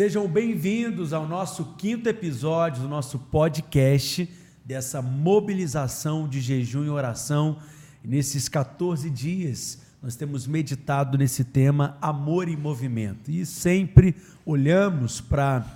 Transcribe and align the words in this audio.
Sejam 0.00 0.26
bem-vindos 0.26 1.12
ao 1.12 1.28
nosso 1.28 1.74
quinto 1.76 2.08
episódio 2.08 2.80
do 2.80 2.88
nosso 2.88 3.18
podcast 3.18 4.26
dessa 4.64 5.02
mobilização 5.02 6.26
de 6.26 6.40
jejum 6.40 6.86
e 6.86 6.88
oração. 6.88 7.58
Nesses 8.02 8.48
14 8.48 9.10
dias, 9.10 9.82
nós 10.02 10.16
temos 10.16 10.46
meditado 10.46 11.18
nesse 11.18 11.44
tema 11.44 11.98
amor 12.00 12.48
em 12.48 12.56
movimento 12.56 13.30
e 13.30 13.44
sempre 13.44 14.16
olhamos 14.46 15.20
para 15.20 15.66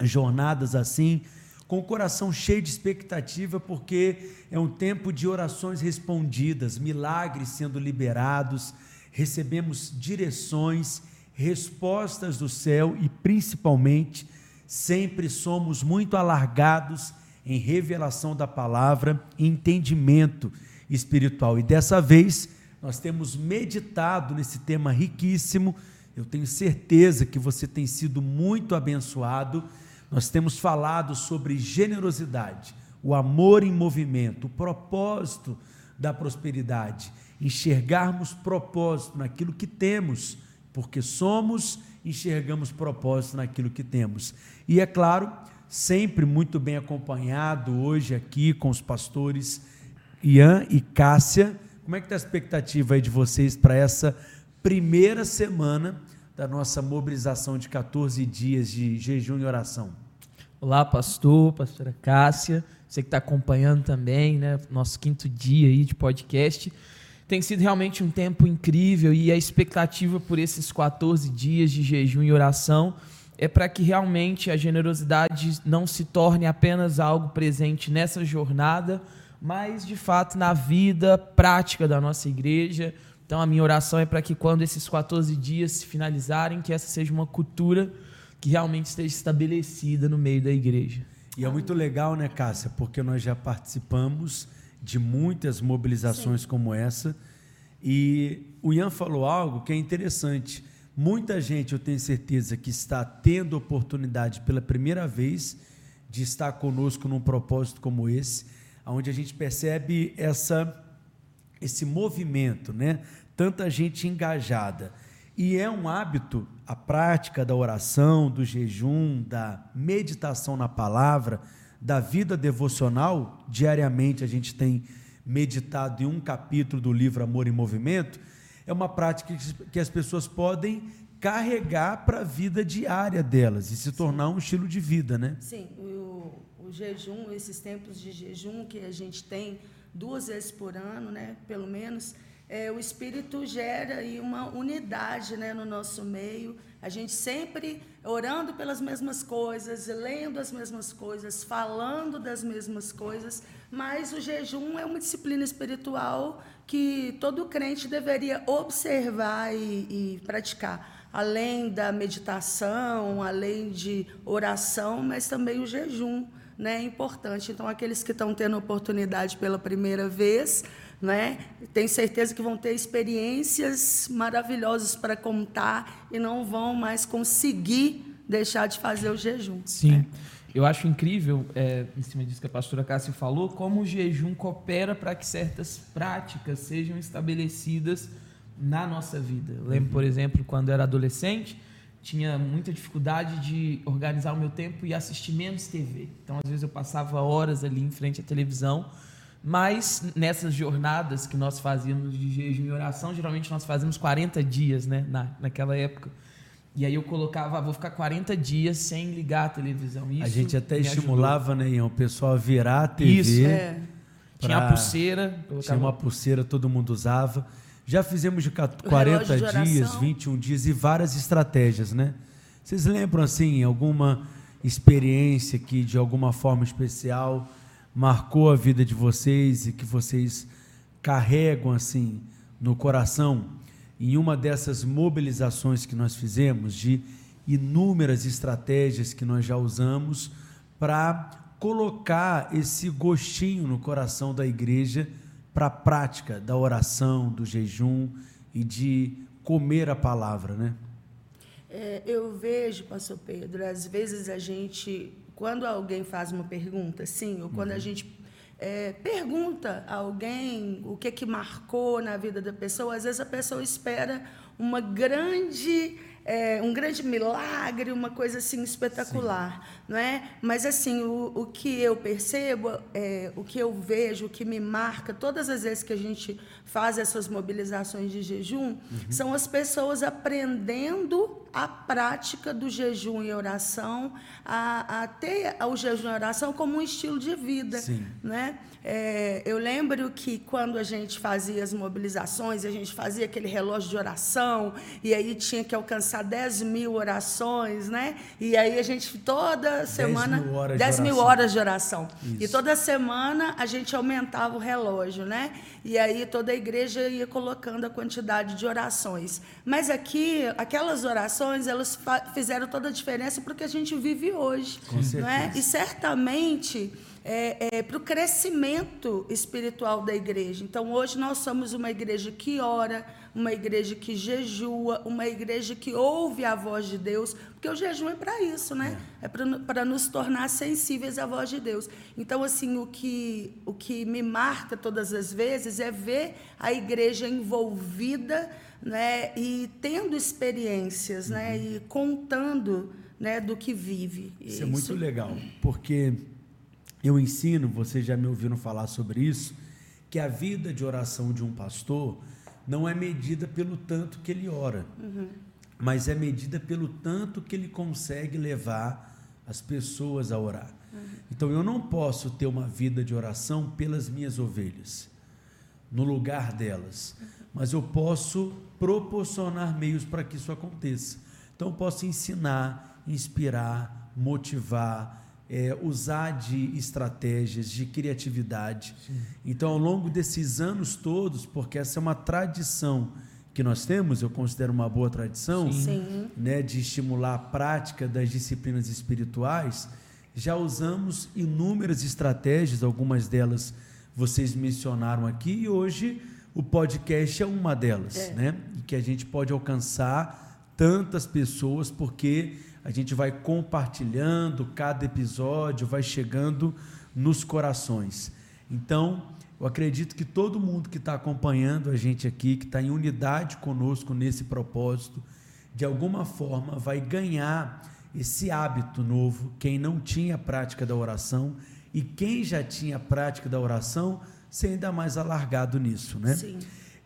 jornadas 0.00 0.74
assim 0.74 1.20
com 1.68 1.78
o 1.78 1.84
coração 1.84 2.32
cheio 2.32 2.60
de 2.60 2.68
expectativa, 2.68 3.60
porque 3.60 4.28
é 4.50 4.58
um 4.58 4.66
tempo 4.66 5.12
de 5.12 5.28
orações 5.28 5.80
respondidas, 5.80 6.78
milagres 6.78 7.50
sendo 7.50 7.78
liberados, 7.78 8.74
recebemos 9.12 9.96
direções 9.96 11.11
respostas 11.34 12.38
do 12.38 12.48
céu 12.48 12.96
e 13.00 13.08
principalmente 13.08 14.26
sempre 14.66 15.28
somos 15.28 15.82
muito 15.82 16.16
alargados 16.16 17.12
em 17.44 17.58
revelação 17.58 18.34
da 18.34 18.46
palavra 18.46 19.22
e 19.38 19.46
entendimento 19.46 20.52
espiritual. 20.88 21.58
E 21.58 21.62
dessa 21.62 22.00
vez 22.00 22.48
nós 22.80 22.98
temos 22.98 23.36
meditado 23.36 24.34
nesse 24.34 24.60
tema 24.60 24.92
riquíssimo. 24.92 25.74
Eu 26.16 26.24
tenho 26.24 26.46
certeza 26.46 27.24
que 27.24 27.38
você 27.38 27.66
tem 27.66 27.86
sido 27.86 28.20
muito 28.20 28.74
abençoado. 28.74 29.64
Nós 30.10 30.28
temos 30.28 30.58
falado 30.58 31.14
sobre 31.14 31.58
generosidade, 31.58 32.74
o 33.02 33.14
amor 33.14 33.62
em 33.62 33.72
movimento, 33.72 34.46
o 34.46 34.50
propósito 34.50 35.56
da 35.98 36.12
prosperidade, 36.12 37.12
enxergarmos 37.40 38.32
propósito 38.32 39.16
naquilo 39.16 39.52
que 39.52 39.66
temos 39.66 40.36
porque 40.72 41.02
somos, 41.02 41.78
enxergamos 42.04 42.72
propósito 42.72 43.36
naquilo 43.36 43.70
que 43.70 43.84
temos. 43.84 44.34
E 44.66 44.80
é 44.80 44.86
claro, 44.86 45.30
sempre 45.68 46.24
muito 46.24 46.58
bem 46.58 46.76
acompanhado 46.76 47.72
hoje 47.80 48.14
aqui 48.14 48.52
com 48.52 48.68
os 48.68 48.80
pastores 48.80 49.62
Ian 50.22 50.66
e 50.70 50.80
Cássia. 50.80 51.58
Como 51.84 51.96
é 51.96 52.00
que 52.00 52.06
está 52.06 52.14
a 52.14 52.16
expectativa 52.16 52.94
aí 52.94 53.00
de 53.00 53.10
vocês 53.10 53.56
para 53.56 53.74
essa 53.74 54.16
primeira 54.62 55.24
semana 55.24 56.00
da 56.36 56.46
nossa 56.46 56.80
mobilização 56.80 57.58
de 57.58 57.68
14 57.68 58.24
dias 58.24 58.70
de 58.70 58.98
jejum 58.98 59.38
e 59.38 59.44
oração? 59.44 59.90
Olá, 60.60 60.84
pastor, 60.84 61.52
pastora 61.52 61.94
Cássia, 62.00 62.64
você 62.86 63.02
que 63.02 63.08
está 63.08 63.18
acompanhando 63.18 63.82
também, 63.82 64.38
né? 64.38 64.60
Nosso 64.70 64.98
quinto 65.00 65.28
dia 65.28 65.66
aí 65.66 65.84
de 65.84 65.94
podcast. 65.94 66.72
Tem 67.32 67.40
sido 67.40 67.60
realmente 67.60 68.04
um 68.04 68.10
tempo 68.10 68.46
incrível 68.46 69.14
e 69.14 69.32
a 69.32 69.34
expectativa 69.34 70.20
por 70.20 70.38
esses 70.38 70.70
14 70.70 71.30
dias 71.30 71.70
de 71.70 71.82
jejum 71.82 72.22
e 72.22 72.30
oração 72.30 72.94
é 73.38 73.48
para 73.48 73.70
que 73.70 73.82
realmente 73.82 74.50
a 74.50 74.56
generosidade 74.58 75.58
não 75.64 75.86
se 75.86 76.04
torne 76.04 76.44
apenas 76.44 77.00
algo 77.00 77.30
presente 77.30 77.90
nessa 77.90 78.22
jornada, 78.22 79.00
mas 79.40 79.86
de 79.86 79.96
fato 79.96 80.36
na 80.36 80.52
vida 80.52 81.16
prática 81.16 81.88
da 81.88 81.98
nossa 82.02 82.28
igreja. 82.28 82.94
Então 83.24 83.40
a 83.40 83.46
minha 83.46 83.62
oração 83.62 83.98
é 83.98 84.04
para 84.04 84.20
que 84.20 84.34
quando 84.34 84.60
esses 84.60 84.86
14 84.86 85.34
dias 85.34 85.72
se 85.72 85.86
finalizarem, 85.86 86.60
que 86.60 86.70
essa 86.70 86.86
seja 86.86 87.14
uma 87.14 87.26
cultura 87.26 87.90
que 88.42 88.50
realmente 88.50 88.84
esteja 88.84 89.16
estabelecida 89.16 90.06
no 90.06 90.18
meio 90.18 90.42
da 90.42 90.50
igreja. 90.50 91.00
E 91.38 91.46
é 91.46 91.48
muito 91.48 91.72
legal, 91.72 92.14
né, 92.14 92.28
Cássia, 92.28 92.70
porque 92.76 93.02
nós 93.02 93.22
já 93.22 93.34
participamos 93.34 94.48
de 94.82 94.98
muitas 94.98 95.60
mobilizações 95.60 96.42
Sim. 96.42 96.48
como 96.48 96.74
essa. 96.74 97.16
E 97.82 98.42
o 98.60 98.72
Ian 98.72 98.90
falou 98.90 99.24
algo 99.24 99.62
que 99.62 99.72
é 99.72 99.76
interessante. 99.76 100.64
Muita 100.96 101.40
gente, 101.40 101.72
eu 101.72 101.78
tenho 101.78 102.00
certeza, 102.00 102.56
que 102.56 102.70
está 102.70 103.04
tendo 103.04 103.56
oportunidade 103.56 104.40
pela 104.42 104.60
primeira 104.60 105.06
vez 105.06 105.56
de 106.10 106.22
estar 106.22 106.52
conosco 106.52 107.08
num 107.08 107.20
propósito 107.20 107.80
como 107.80 108.08
esse, 108.08 108.46
onde 108.84 109.08
a 109.08 109.12
gente 109.12 109.32
percebe 109.32 110.12
essa, 110.16 110.84
esse 111.60 111.86
movimento, 111.86 112.72
né? 112.72 113.00
tanta 113.36 113.70
gente 113.70 114.06
engajada. 114.06 114.92
E 115.36 115.56
é 115.56 115.70
um 115.70 115.88
hábito, 115.88 116.46
a 116.66 116.76
prática 116.76 117.44
da 117.44 117.54
oração, 117.54 118.30
do 118.30 118.44
jejum, 118.44 119.22
da 119.22 119.64
meditação 119.74 120.56
na 120.56 120.68
palavra, 120.68 121.40
da 121.82 121.98
vida 121.98 122.36
devocional, 122.36 123.44
diariamente 123.48 124.22
a 124.22 124.26
gente 124.26 124.54
tem 124.54 124.84
meditado 125.26 126.00
em 126.00 126.06
um 126.06 126.20
capítulo 126.20 126.80
do 126.80 126.92
livro 126.92 127.24
Amor 127.24 127.48
em 127.48 127.50
Movimento, 127.50 128.20
é 128.64 128.72
uma 128.72 128.88
prática 128.88 129.36
que 129.72 129.80
as 129.80 129.90
pessoas 129.90 130.28
podem 130.28 130.92
carregar 131.18 132.04
para 132.06 132.20
a 132.20 132.24
vida 132.24 132.64
diária 132.64 133.20
delas 133.20 133.72
e 133.72 133.76
se 133.76 133.90
tornar 133.90 134.28
um 134.28 134.38
estilo 134.38 134.68
de 134.68 134.78
vida, 134.78 135.18
né? 135.18 135.36
Sim, 135.40 135.68
o, 135.76 136.40
o 136.60 136.70
jejum, 136.70 137.32
esses 137.32 137.58
tempos 137.58 138.00
de 138.00 138.12
jejum 138.12 138.64
que 138.64 138.78
a 138.78 138.92
gente 138.92 139.24
tem 139.24 139.58
duas 139.92 140.28
vezes 140.28 140.52
por 140.52 140.76
ano, 140.76 141.10
né, 141.10 141.36
pelo 141.48 141.66
menos, 141.66 142.14
é, 142.48 142.70
o 142.70 142.78
Espírito 142.78 143.44
gera 143.44 143.96
aí 143.96 144.20
uma 144.20 144.48
unidade 144.50 145.36
né, 145.36 145.52
no 145.52 145.64
nosso 145.64 146.04
meio. 146.04 146.56
A 146.82 146.88
gente 146.88 147.12
sempre 147.12 147.80
orando 148.04 148.54
pelas 148.54 148.80
mesmas 148.80 149.22
coisas, 149.22 149.86
lendo 149.86 150.40
as 150.40 150.50
mesmas 150.50 150.92
coisas, 150.92 151.44
falando 151.44 152.18
das 152.18 152.42
mesmas 152.42 152.90
coisas, 152.90 153.44
mas 153.70 154.12
o 154.12 154.20
jejum 154.20 154.76
é 154.76 154.84
uma 154.84 154.98
disciplina 154.98 155.44
espiritual 155.44 156.42
que 156.66 157.16
todo 157.20 157.46
crente 157.46 157.86
deveria 157.86 158.42
observar 158.46 159.54
e, 159.54 160.16
e 160.16 160.20
praticar. 160.26 161.08
Além 161.12 161.70
da 161.70 161.92
meditação, 161.92 163.22
além 163.22 163.70
de 163.70 164.06
oração, 164.24 165.02
mas 165.04 165.28
também 165.28 165.60
o 165.60 165.66
jejum 165.66 166.26
né, 166.58 166.76
é 166.76 166.82
importante. 166.82 167.52
Então, 167.52 167.68
aqueles 167.68 168.02
que 168.02 168.12
estão 168.12 168.34
tendo 168.34 168.56
oportunidade 168.56 169.36
pela 169.36 169.58
primeira 169.58 170.08
vez, 170.08 170.64
né? 171.02 171.38
Tenho 171.74 171.88
certeza 171.88 172.32
que 172.32 172.40
vão 172.40 172.56
ter 172.56 172.72
experiências 172.72 174.08
maravilhosas 174.08 174.94
para 174.94 175.16
contar 175.16 176.06
e 176.12 176.18
não 176.18 176.44
vão 176.44 176.74
mais 176.74 177.04
conseguir 177.04 178.16
deixar 178.28 178.68
de 178.68 178.78
fazer 178.78 179.10
o 179.10 179.16
jejum. 179.16 179.60
Sim. 179.64 179.90
Né? 179.90 180.06
Eu 180.54 180.64
acho 180.64 180.86
incrível, 180.86 181.44
é, 181.54 181.86
em 181.96 182.02
cima 182.02 182.24
disso 182.24 182.40
que 182.40 182.46
a 182.46 182.50
pastora 182.50 182.84
Cássia 182.84 183.12
falou, 183.12 183.48
como 183.48 183.80
o 183.80 183.86
jejum 183.86 184.32
coopera 184.34 184.94
para 184.94 185.14
que 185.14 185.26
certas 185.26 185.78
práticas 185.92 186.60
sejam 186.60 186.96
estabelecidas 186.96 188.08
na 188.56 188.86
nossa 188.86 189.18
vida. 189.18 189.54
Eu 189.58 189.64
lembro, 189.64 189.90
por 189.90 190.04
exemplo, 190.04 190.44
quando 190.44 190.68
eu 190.68 190.74
era 190.74 190.84
adolescente, 190.84 191.60
tinha 192.02 192.38
muita 192.38 192.72
dificuldade 192.72 193.40
de 193.40 193.80
organizar 193.84 194.34
o 194.34 194.36
meu 194.36 194.50
tempo 194.50 194.86
e 194.86 194.92
assistir 194.92 195.32
menos 195.32 195.66
TV. 195.66 196.08
Então, 196.22 196.38
às 196.44 196.48
vezes, 196.48 196.62
eu 196.62 196.68
passava 196.68 197.20
horas 197.22 197.64
ali 197.64 197.80
em 197.80 197.90
frente 197.90 198.20
à 198.20 198.24
televisão 198.24 198.90
mas 199.42 200.12
nessas 200.14 200.54
jornadas 200.54 201.26
que 201.26 201.36
nós 201.36 201.58
fazíamos 201.58 202.16
de 202.16 202.32
jejum 202.32 202.64
e 202.64 202.70
oração, 202.70 203.14
geralmente 203.14 203.50
nós 203.50 203.64
fazíamos 203.64 203.96
40 203.96 204.42
dias, 204.42 204.86
né, 204.86 205.04
na, 205.08 205.28
naquela 205.40 205.76
época. 205.76 206.10
E 206.74 206.86
aí 206.86 206.94
eu 206.94 207.02
colocava, 207.02 207.58
ah, 207.58 207.60
vou 207.60 207.72
ficar 207.72 207.90
40 207.90 208.36
dias 208.36 208.78
sem 208.78 209.10
ligar 209.12 209.46
a 209.46 209.48
televisão. 209.48 210.10
Isso 210.10 210.22
a 210.22 210.28
gente 210.28 210.56
até 210.56 210.78
estimulava, 210.78 211.52
ajudou. 211.52 211.66
né, 211.66 211.76
Ian, 211.76 211.84
o 211.84 211.90
pessoal 211.90 212.34
a 212.34 212.36
virar 212.36 212.84
a 212.84 212.88
TV. 212.88 213.20
Isso, 213.20 213.46
é. 213.46 213.80
Tinha 214.38 214.58
a 214.58 214.68
pulseira. 214.68 215.38
Colocava... 215.48 215.62
Tinha 215.62 215.78
uma 215.78 215.92
pulseira, 215.92 216.44
todo 216.44 216.68
mundo 216.68 216.90
usava. 216.90 217.46
Já 217.84 218.02
fizemos 218.02 218.42
de 218.42 218.50
40 218.50 219.36
de 219.36 219.64
dias, 219.64 219.94
21 219.96 220.38
dias 220.38 220.66
e 220.66 220.72
várias 220.72 221.14
estratégias, 221.16 221.92
né? 221.92 222.14
Vocês 222.64 222.86
lembram, 222.86 223.22
assim, 223.22 223.62
alguma 223.62 224.22
experiência 224.64 225.58
que, 225.58 225.84
de 225.84 225.98
alguma 225.98 226.32
forma 226.32 226.64
especial, 226.64 227.50
marcou 227.94 228.50
a 228.50 228.56
vida 228.56 228.84
de 228.84 228.94
vocês 228.94 229.66
e 229.66 229.72
que 229.72 229.84
vocês 229.84 230.46
carregam 231.00 231.72
assim 231.72 232.22
no 232.60 232.74
coração 232.74 233.44
em 234.00 234.16
uma 234.16 234.36
dessas 234.36 234.82
mobilizações 234.82 235.86
que 235.86 235.94
nós 235.94 236.16
fizemos 236.16 236.74
de 236.74 237.00
inúmeras 237.46 238.24
estratégias 238.24 239.12
que 239.12 239.24
nós 239.24 239.44
já 239.44 239.56
usamos 239.56 240.30
para 240.78 241.30
colocar 241.58 242.52
esse 242.52 242.90
gostinho 242.90 243.68
no 243.68 243.78
coração 243.78 244.34
da 244.34 244.46
igreja 244.46 245.08
para 245.54 245.66
a 245.66 245.70
prática 245.70 246.40
da 246.40 246.56
oração, 246.56 247.28
do 247.28 247.44
jejum 247.44 248.08
e 248.54 248.64
de 248.64 249.16
comer 249.44 249.88
a 249.90 249.94
palavra, 249.94 250.54
né? 250.54 250.74
É, 251.70 252.02
eu 252.04 252.36
vejo, 252.36 252.84
pastor 252.84 253.18
Pedro, 253.24 253.64
às 253.64 253.86
vezes 253.86 254.28
a 254.28 254.38
gente 254.38 255.12
quando 255.42 255.66
alguém 255.66 256.04
faz 256.04 256.30
uma 256.30 256.44
pergunta, 256.44 257.04
sim, 257.04 257.42
ou 257.42 257.50
quando 257.50 257.70
uhum. 257.70 257.74
a 257.74 257.78
gente 257.80 258.16
é, 258.60 258.92
pergunta 258.92 259.82
a 259.88 259.96
alguém 259.96 260.80
o 260.84 260.96
que 260.96 261.10
que 261.10 261.26
marcou 261.26 262.00
na 262.00 262.16
vida 262.16 262.40
da 262.40 262.52
pessoa, 262.52 262.94
às 262.94 263.02
vezes 263.02 263.18
a 263.18 263.26
pessoa 263.26 263.60
espera 263.60 264.22
uma 264.56 264.80
grande 264.80 265.98
é, 266.24 266.62
um 266.62 266.72
grande 266.72 267.02
milagre, 267.02 267.90
uma 267.90 268.10
coisa 268.10 268.38
assim 268.38 268.62
espetacular, 268.62 269.66
Sim. 269.66 269.81
Não 269.92 269.98
é? 269.98 270.22
Mas 270.40 270.64
assim, 270.64 271.02
o, 271.02 271.32
o 271.34 271.44
que 271.44 271.78
eu 271.78 271.94
percebo, 271.94 272.80
é, 272.94 273.30
o 273.36 273.44
que 273.44 273.58
eu 273.58 273.70
vejo, 273.74 274.24
o 274.24 274.28
que 274.28 274.42
me 274.42 274.58
marca, 274.58 275.12
todas 275.12 275.50
as 275.50 275.64
vezes 275.64 275.84
que 275.84 275.92
a 275.92 275.96
gente 275.96 276.40
faz 276.64 276.96
essas 276.96 277.28
mobilizações 277.28 278.10
de 278.10 278.22
jejum, 278.22 278.70
uhum. 278.70 278.78
são 279.10 279.34
as 279.34 279.46
pessoas 279.46 280.02
aprendendo 280.02 281.42
a 281.52 281.68
prática 281.68 282.54
do 282.54 282.70
jejum 282.70 283.22
e 283.22 283.34
oração, 283.34 284.14
a, 284.42 285.02
a 285.02 285.06
ter 285.06 285.54
o 285.62 285.76
jejum 285.76 286.08
e 286.08 286.14
oração 286.14 286.54
como 286.54 286.78
um 286.78 286.80
estilo 286.80 287.18
de 287.18 287.36
vida, 287.36 287.78
Sim. 287.78 288.06
né? 288.22 288.58
É, 288.84 289.42
eu 289.44 289.58
lembro 289.58 290.10
que 290.10 290.38
quando 290.38 290.76
a 290.76 290.82
gente 290.82 291.20
fazia 291.20 291.62
as 291.62 291.72
mobilizações, 291.72 292.64
a 292.64 292.70
gente 292.70 292.92
fazia 292.92 293.26
aquele 293.26 293.46
relógio 293.46 293.90
de 293.90 293.96
oração, 293.96 294.74
e 295.04 295.14
aí 295.14 295.34
tinha 295.34 295.62
que 295.62 295.74
alcançar 295.74 296.24
10 296.24 296.62
mil 296.62 296.94
orações, 296.94 297.88
né? 297.88 298.16
E 298.40 298.56
aí 298.56 298.78
a 298.78 298.82
gente 298.82 299.18
toda 299.18 299.81
semana. 299.86 300.36
10 300.36 300.46
mil 300.46 300.54
horas, 300.54 300.78
10 300.78 300.96
de, 300.96 301.02
mil 301.02 301.14
oração. 301.14 301.30
horas 301.30 301.52
de 301.52 301.58
oração. 301.58 302.08
Isso. 302.22 302.36
E 302.40 302.48
toda 302.48 302.76
semana 302.76 303.54
a 303.58 303.66
gente 303.66 303.94
aumentava 303.94 304.56
o 304.56 304.58
relógio, 304.58 305.24
né? 305.24 305.52
E 305.84 305.98
aí 305.98 306.24
toda 306.26 306.52
a 306.52 306.54
igreja 306.54 307.08
ia 307.08 307.26
colocando 307.26 307.84
a 307.84 307.90
quantidade 307.90 308.54
de 308.54 308.66
orações. 308.66 309.40
Mas 309.64 309.90
aqui, 309.90 310.44
aquelas 310.56 311.04
orações, 311.04 311.66
elas 311.66 311.98
fizeram 312.34 312.66
toda 312.66 312.88
a 312.88 312.92
diferença 312.92 313.40
porque 313.40 313.64
a 313.64 313.68
gente 313.68 313.94
vive 313.96 314.32
hoje. 314.32 314.80
Com 314.88 314.96
não 314.96 315.02
certeza. 315.02 315.32
é? 315.32 315.52
E 315.54 315.62
certamente 315.62 316.92
é, 317.24 317.78
é, 317.78 317.82
para 317.82 317.96
o 317.96 318.00
crescimento 318.00 319.24
espiritual 319.28 320.02
da 320.02 320.14
igreja. 320.14 320.64
Então, 320.64 320.92
hoje 320.92 321.18
nós 321.18 321.38
somos 321.38 321.72
uma 321.72 321.90
igreja 321.90 322.32
que 322.32 322.60
ora, 322.60 323.06
uma 323.34 323.52
igreja 323.52 323.94
que 323.94 324.14
jejua, 324.14 325.00
uma 325.04 325.26
igreja 325.26 325.74
que 325.74 325.94
ouve 325.94 326.44
a 326.44 326.54
voz 326.54 326.86
de 326.86 326.98
Deus, 326.98 327.34
porque 327.52 327.68
o 327.68 327.74
jejum 327.74 328.08
é 328.08 328.14
para 328.14 328.42
isso, 328.42 328.74
né? 328.74 329.00
É, 329.22 329.26
é 329.26 329.28
para 329.28 329.84
nos 329.84 330.08
tornar 330.08 330.48
sensíveis 330.48 331.18
à 331.18 331.24
voz 331.24 331.48
de 331.48 331.58
Deus. 331.58 331.88
Então, 332.16 332.42
assim, 332.42 332.76
o 332.76 332.86
que, 332.86 333.52
o 333.64 333.72
que 333.72 334.04
me 334.04 334.22
marca 334.22 334.76
todas 334.76 335.12
as 335.14 335.32
vezes 335.32 335.80
é 335.80 335.90
ver 335.90 336.34
a 336.58 336.72
igreja 336.72 337.26
envolvida 337.26 338.50
né, 338.82 339.32
e 339.36 339.70
tendo 339.80 340.16
experiências 340.16 341.30
né, 341.30 341.56
uhum. 341.56 341.76
e 341.76 341.80
contando 341.80 342.92
né, 343.18 343.40
do 343.40 343.56
que 343.56 343.72
vive. 343.72 344.32
Isso, 344.40 344.54
isso 344.54 344.62
é 344.62 344.66
muito 344.66 344.94
legal, 344.94 345.36
porque 345.62 346.12
eu 347.02 347.18
ensino, 347.18 347.68
vocês 347.68 348.04
já 348.04 348.16
me 348.16 348.26
ouviram 348.26 348.56
falar 348.56 348.88
sobre 348.88 349.22
isso, 349.22 349.54
que 350.10 350.18
a 350.18 350.28
vida 350.28 350.74
de 350.74 350.84
oração 350.84 351.32
de 351.32 351.42
um 351.42 351.52
pastor 351.52 352.18
não 352.66 352.88
é 352.88 352.94
medida 352.94 353.46
pelo 353.46 353.76
tanto 353.76 354.18
que 354.20 354.30
ele 354.30 354.48
ora, 354.48 354.86
uhum. 354.98 355.28
mas 355.78 356.08
é 356.08 356.14
medida 356.14 356.60
pelo 356.60 356.88
tanto 356.88 357.40
que 357.40 357.56
ele 357.56 357.68
consegue 357.68 358.38
levar 358.38 359.16
as 359.46 359.60
pessoas 359.60 360.30
a 360.32 360.38
orar. 360.38 360.70
Uhum. 360.92 361.00
Então 361.30 361.50
eu 361.50 361.62
não 361.62 361.80
posso 361.80 362.30
ter 362.30 362.46
uma 362.46 362.66
vida 362.66 363.04
de 363.04 363.14
oração 363.14 363.70
pelas 363.70 364.08
minhas 364.08 364.38
ovelhas, 364.38 365.10
no 365.90 366.04
lugar 366.04 366.52
delas, 366.52 367.16
mas 367.52 367.72
eu 367.72 367.82
posso 367.82 368.56
proporcionar 368.78 369.78
meios 369.78 370.04
para 370.04 370.24
que 370.24 370.36
isso 370.36 370.50
aconteça. 370.50 371.18
Então 371.54 371.68
eu 371.68 371.74
posso 371.74 372.06
ensinar, 372.06 373.02
inspirar, 373.06 374.10
motivar, 374.16 375.21
é, 375.52 375.76
usar 375.82 376.30
de 376.30 376.74
estratégias, 376.78 377.70
de 377.70 377.84
criatividade. 377.84 378.94
Sim. 379.06 379.20
Então, 379.44 379.68
ao 379.68 379.76
longo 379.76 380.08
desses 380.08 380.62
anos 380.62 380.96
todos, 380.96 381.44
porque 381.44 381.78
essa 381.78 381.98
é 381.98 382.00
uma 382.00 382.14
tradição 382.14 383.12
que 383.52 383.62
nós 383.62 383.84
temos, 383.84 384.22
eu 384.22 384.30
considero 384.30 384.72
uma 384.72 384.88
boa 384.88 385.10
tradição, 385.10 385.70
Sim. 385.70 386.30
Né, 386.34 386.62
de 386.62 386.80
estimular 386.80 387.34
a 387.34 387.38
prática 387.38 388.08
das 388.08 388.30
disciplinas 388.30 388.88
espirituais, 388.88 389.90
já 390.34 390.56
usamos 390.56 391.28
inúmeras 391.36 392.02
estratégias, 392.02 392.82
algumas 392.82 393.28
delas 393.28 393.74
vocês 394.16 394.54
mencionaram 394.54 395.26
aqui, 395.26 395.52
e 395.52 395.68
hoje 395.68 396.22
o 396.54 396.62
podcast 396.62 397.42
é 397.42 397.46
uma 397.46 397.76
delas, 397.76 398.16
é. 398.16 398.32
né? 398.32 398.56
E 398.78 398.80
que 398.80 398.96
a 398.96 399.00
gente 399.02 399.26
pode 399.26 399.52
alcançar 399.52 400.66
tantas 400.78 401.26
pessoas, 401.26 401.90
porque 401.90 402.56
a 402.84 402.90
gente 402.90 403.14
vai 403.14 403.30
compartilhando 403.30 404.66
cada 404.74 405.04
episódio, 405.04 405.86
vai 405.86 406.02
chegando 406.02 406.74
nos 407.14 407.44
corações. 407.44 408.32
Então, 408.70 409.22
eu 409.60 409.66
acredito 409.66 410.16
que 410.16 410.24
todo 410.24 410.58
mundo 410.58 410.88
que 410.88 410.98
está 410.98 411.14
acompanhando 411.14 411.90
a 411.90 411.96
gente 411.96 412.26
aqui, 412.26 412.56
que 412.56 412.66
está 412.66 412.82
em 412.82 412.90
unidade 412.90 413.58
conosco 413.58 414.12
nesse 414.12 414.44
propósito, 414.44 415.22
de 415.74 415.84
alguma 415.84 416.24
forma 416.24 416.78
vai 416.78 417.00
ganhar 417.00 417.82
esse 418.14 418.50
hábito 418.50 419.02
novo. 419.02 419.52
Quem 419.58 419.78
não 419.78 420.00
tinha 420.00 420.36
prática 420.36 420.84
da 420.84 420.94
oração 420.94 421.56
e 421.94 422.02
quem 422.02 422.42
já 422.42 422.62
tinha 422.62 422.98
prática 422.98 423.48
da 423.48 423.60
oração, 423.60 424.20
ser 424.50 424.68
ainda 424.68 424.90
mais 424.90 425.16
alargado 425.16 425.78
nisso, 425.78 426.18
né? 426.18 426.34
Sim. 426.34 426.58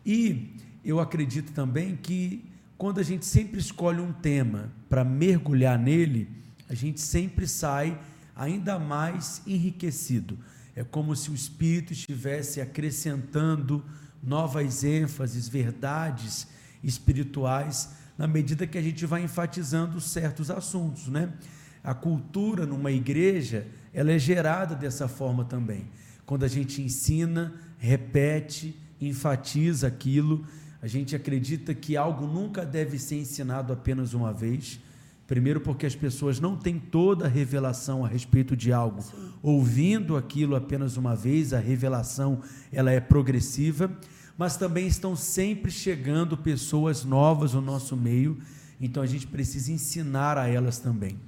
E 0.04 0.56
eu 0.84 1.00
acredito 1.00 1.52
também 1.52 1.96
que 1.96 2.44
quando 2.78 3.00
a 3.00 3.02
gente 3.02 3.24
sempre 3.24 3.58
escolhe 3.58 4.00
um 4.00 4.12
tema 4.12 4.70
para 4.88 5.02
mergulhar 5.02 5.78
nele, 5.78 6.28
a 6.68 6.74
gente 6.74 7.00
sempre 7.00 7.46
sai 7.46 7.98
ainda 8.34 8.78
mais 8.78 9.40
enriquecido. 9.46 10.38
É 10.74 10.84
como 10.84 11.16
se 11.16 11.30
o 11.30 11.34
Espírito 11.34 11.92
estivesse 11.92 12.60
acrescentando 12.60 13.82
novas 14.22 14.84
ênfases, 14.84 15.48
verdades 15.48 16.46
espirituais, 16.82 17.94
na 18.18 18.26
medida 18.26 18.66
que 18.66 18.76
a 18.76 18.82
gente 18.82 19.06
vai 19.06 19.22
enfatizando 19.22 20.00
certos 20.00 20.50
assuntos, 20.50 21.08
né? 21.08 21.32
A 21.82 21.94
cultura 21.94 22.66
numa 22.66 22.90
igreja, 22.90 23.66
ela 23.94 24.12
é 24.12 24.18
gerada 24.18 24.74
dessa 24.74 25.08
forma 25.08 25.44
também. 25.44 25.86
Quando 26.26 26.44
a 26.44 26.48
gente 26.48 26.82
ensina, 26.82 27.54
repete, 27.78 28.76
enfatiza 29.00 29.86
aquilo, 29.86 30.44
a 30.86 30.88
gente 30.88 31.16
acredita 31.16 31.74
que 31.74 31.96
algo 31.96 32.28
nunca 32.28 32.64
deve 32.64 32.96
ser 32.96 33.16
ensinado 33.16 33.72
apenas 33.72 34.14
uma 34.14 34.32
vez. 34.32 34.78
Primeiro, 35.26 35.60
porque 35.60 35.84
as 35.84 35.96
pessoas 35.96 36.38
não 36.38 36.54
têm 36.54 36.78
toda 36.78 37.24
a 37.24 37.28
revelação 37.28 38.04
a 38.04 38.08
respeito 38.08 38.56
de 38.56 38.72
algo. 38.72 39.02
Sim. 39.02 39.32
Ouvindo 39.42 40.16
aquilo 40.16 40.54
apenas 40.54 40.96
uma 40.96 41.16
vez, 41.16 41.52
a 41.52 41.58
revelação 41.58 42.40
ela 42.70 42.92
é 42.92 43.00
progressiva, 43.00 43.90
mas 44.38 44.56
também 44.56 44.86
estão 44.86 45.16
sempre 45.16 45.72
chegando 45.72 46.36
pessoas 46.36 47.04
novas 47.04 47.52
no 47.52 47.60
nosso 47.60 47.96
meio, 47.96 48.38
então 48.80 49.02
a 49.02 49.06
gente 49.06 49.26
precisa 49.26 49.72
ensinar 49.72 50.38
a 50.38 50.46
elas 50.46 50.78
também. 50.78 51.18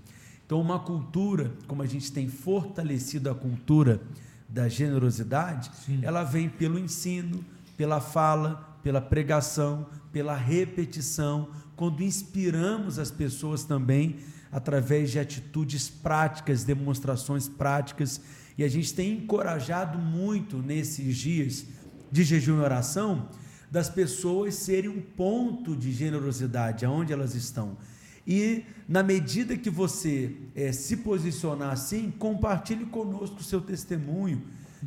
Então, 0.46 0.60
uma 0.60 0.78
cultura, 0.78 1.52
como 1.66 1.82
a 1.82 1.86
gente 1.86 2.12
tem 2.12 2.28
fortalecido 2.28 3.28
a 3.28 3.34
cultura 3.34 4.00
da 4.48 4.68
generosidade, 4.68 5.72
Sim. 5.84 5.98
ela 6.00 6.22
vem 6.22 6.48
pelo 6.48 6.78
ensino, 6.78 7.44
pela 7.76 8.00
fala, 8.00 8.67
pela 8.82 9.00
pregação, 9.00 9.86
pela 10.12 10.34
repetição, 10.34 11.50
quando 11.76 12.02
inspiramos 12.02 12.98
as 12.98 13.10
pessoas 13.10 13.64
também 13.64 14.16
através 14.50 15.10
de 15.10 15.18
atitudes 15.18 15.88
práticas, 15.88 16.64
demonstrações 16.64 17.48
práticas, 17.48 18.20
e 18.56 18.64
a 18.64 18.68
gente 18.68 18.94
tem 18.94 19.12
encorajado 19.12 19.98
muito 19.98 20.58
nesses 20.58 21.16
dias 21.16 21.66
de 22.10 22.24
jejum 22.24 22.58
e 22.58 22.60
oração 22.60 23.28
das 23.70 23.88
pessoas 23.88 24.54
serem 24.54 24.90
um 24.90 25.00
ponto 25.00 25.76
de 25.76 25.92
generosidade 25.92 26.84
aonde 26.84 27.12
elas 27.12 27.34
estão. 27.34 27.76
E 28.26 28.64
na 28.88 29.02
medida 29.02 29.56
que 29.56 29.70
você 29.70 30.34
é, 30.54 30.72
se 30.72 30.98
posicionar 30.98 31.70
assim, 31.70 32.10
compartilhe 32.10 32.86
conosco 32.86 33.40
o 33.40 33.44
seu 33.44 33.60
testemunho 33.60 34.42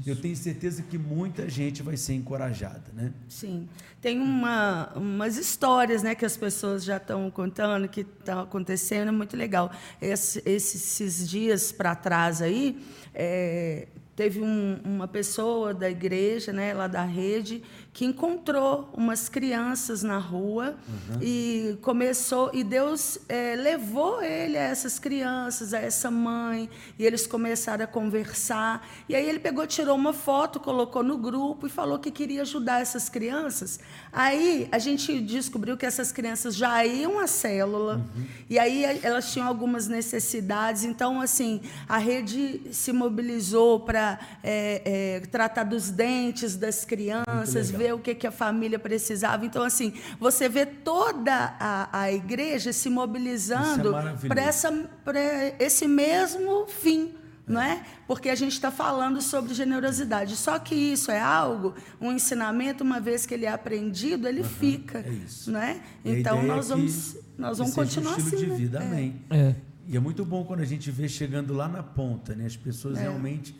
eu 0.05 0.15
tenho 0.15 0.35
certeza 0.35 0.81
que 0.83 0.97
muita 0.97 1.49
gente 1.49 1.83
vai 1.83 1.97
ser 1.97 2.13
encorajada, 2.13 2.83
né? 2.93 3.11
Sim. 3.27 3.67
Tem 4.01 4.19
uma, 4.19 4.91
umas 4.95 5.37
histórias 5.37 6.01
né, 6.01 6.15
que 6.15 6.25
as 6.25 6.37
pessoas 6.37 6.83
já 6.83 6.97
estão 6.97 7.29
contando, 7.29 7.87
que 7.87 8.01
estão 8.01 8.39
acontecendo, 8.41 9.09
é 9.09 9.11
muito 9.11 9.35
legal. 9.35 9.71
Esse, 10.01 10.41
esses 10.45 11.29
dias 11.29 11.71
para 11.71 11.93
trás 11.93 12.41
aí, 12.41 12.81
é, 13.13 13.87
teve 14.15 14.41
um, 14.41 14.79
uma 14.83 15.07
pessoa 15.07 15.73
da 15.73 15.89
igreja, 15.89 16.51
né, 16.51 16.73
lá 16.73 16.87
da 16.87 17.03
rede, 17.03 17.63
que 17.93 18.05
encontrou 18.05 18.89
umas 18.93 19.27
crianças 19.27 20.01
na 20.01 20.17
rua 20.17 20.77
uhum. 20.87 21.19
e 21.21 21.77
começou 21.81 22.49
e 22.53 22.63
Deus 22.63 23.19
é, 23.27 23.55
levou 23.57 24.23
ele 24.23 24.57
a 24.57 24.61
essas 24.61 24.97
crianças, 24.97 25.73
a 25.73 25.79
essa 25.79 26.09
mãe 26.09 26.69
e 26.97 27.05
eles 27.05 27.27
começaram 27.27 27.83
a 27.83 27.87
conversar 27.87 28.87
e 29.09 29.15
aí 29.15 29.27
ele 29.27 29.39
pegou, 29.39 29.67
tirou 29.67 29.95
uma 29.95 30.13
foto, 30.13 30.57
colocou 30.57 31.03
no 31.03 31.17
grupo 31.17 31.67
e 31.67 31.69
falou 31.69 31.99
que 31.99 32.09
queria 32.11 32.43
ajudar 32.43 32.81
essas 32.81 33.09
crianças. 33.09 33.79
Aí 34.11 34.69
a 34.71 34.79
gente 34.79 35.19
descobriu 35.19 35.75
que 35.75 35.85
essas 35.85 36.13
crianças 36.13 36.55
já 36.55 36.85
iam 36.85 37.19
à 37.19 37.27
célula 37.27 37.95
uhum. 37.95 38.25
e 38.49 38.57
aí 38.57 38.85
elas 39.03 39.33
tinham 39.33 39.47
algumas 39.49 39.89
necessidades. 39.89 40.85
Então 40.85 41.19
assim 41.19 41.59
a 41.89 41.97
rede 41.97 42.61
se 42.71 42.93
mobilizou 42.93 43.81
para 43.81 44.17
é, 44.41 44.81
é, 44.85 45.19
tratar 45.27 45.65
dos 45.65 45.89
dentes 45.89 46.55
das 46.55 46.85
crianças 46.85 47.69
ver 47.81 47.93
o 47.93 47.99
que, 47.99 48.13
que 48.15 48.27
a 48.27 48.31
família 48.31 48.77
precisava. 48.79 49.45
Então, 49.45 49.63
assim, 49.63 49.93
você 50.19 50.47
vê 50.47 50.65
toda 50.65 51.55
a, 51.59 52.01
a 52.01 52.11
igreja 52.11 52.71
se 52.71 52.89
mobilizando 52.89 53.95
é 53.95 54.27
para 54.27 54.41
essa- 54.41 54.71
para 55.03 55.19
esse 55.59 55.87
mesmo 55.87 56.67
fim. 56.67 57.15
Não 57.47 57.59
é? 57.59 57.83
Porque 58.07 58.29
a 58.29 58.35
gente 58.35 58.53
está 58.53 58.71
falando 58.71 59.19
sobre 59.21 59.53
generosidade. 59.53 60.37
Só 60.37 60.57
que 60.57 60.73
isso 60.75 61.11
é 61.11 61.19
algo, 61.19 61.73
um 61.99 62.11
ensinamento, 62.13 62.81
uma 62.83 62.99
vez 63.01 63.25
que 63.25 63.33
ele 63.33 63.45
é 63.45 63.51
aprendido, 63.51 64.25
ele 64.27 64.43
fica. 64.43 64.99
é 64.99 65.09
isso. 65.09 65.51
Não 65.51 65.59
é? 65.59 65.81
E 66.05 66.11
Então 66.19 66.39
é 66.39 66.43
nós 66.43 66.69
vamos, 66.69 67.17
nós 67.37 67.57
vamos 67.57 67.73
continuar 67.73 68.13
um 68.13 68.17
estilo 68.17 68.35
assim. 68.37 68.45
de 68.45 68.51
né? 68.51 68.55
vida, 68.57 68.79
É. 68.79 68.85
amém. 68.87 69.21
É. 69.29 69.55
E 69.87 69.97
é 69.97 69.99
muito 69.99 70.23
bom 70.23 70.45
quando 70.45 70.61
a 70.61 70.65
gente 70.65 70.89
vê 70.91 71.09
chegando 71.09 71.53
lá 71.53 71.67
na 71.67 71.83
ponta, 71.83 72.33
né? 72.35 72.45
As 72.45 72.55
pessoas 72.55 72.97
É. 72.97 73.01
realmente 73.01 73.53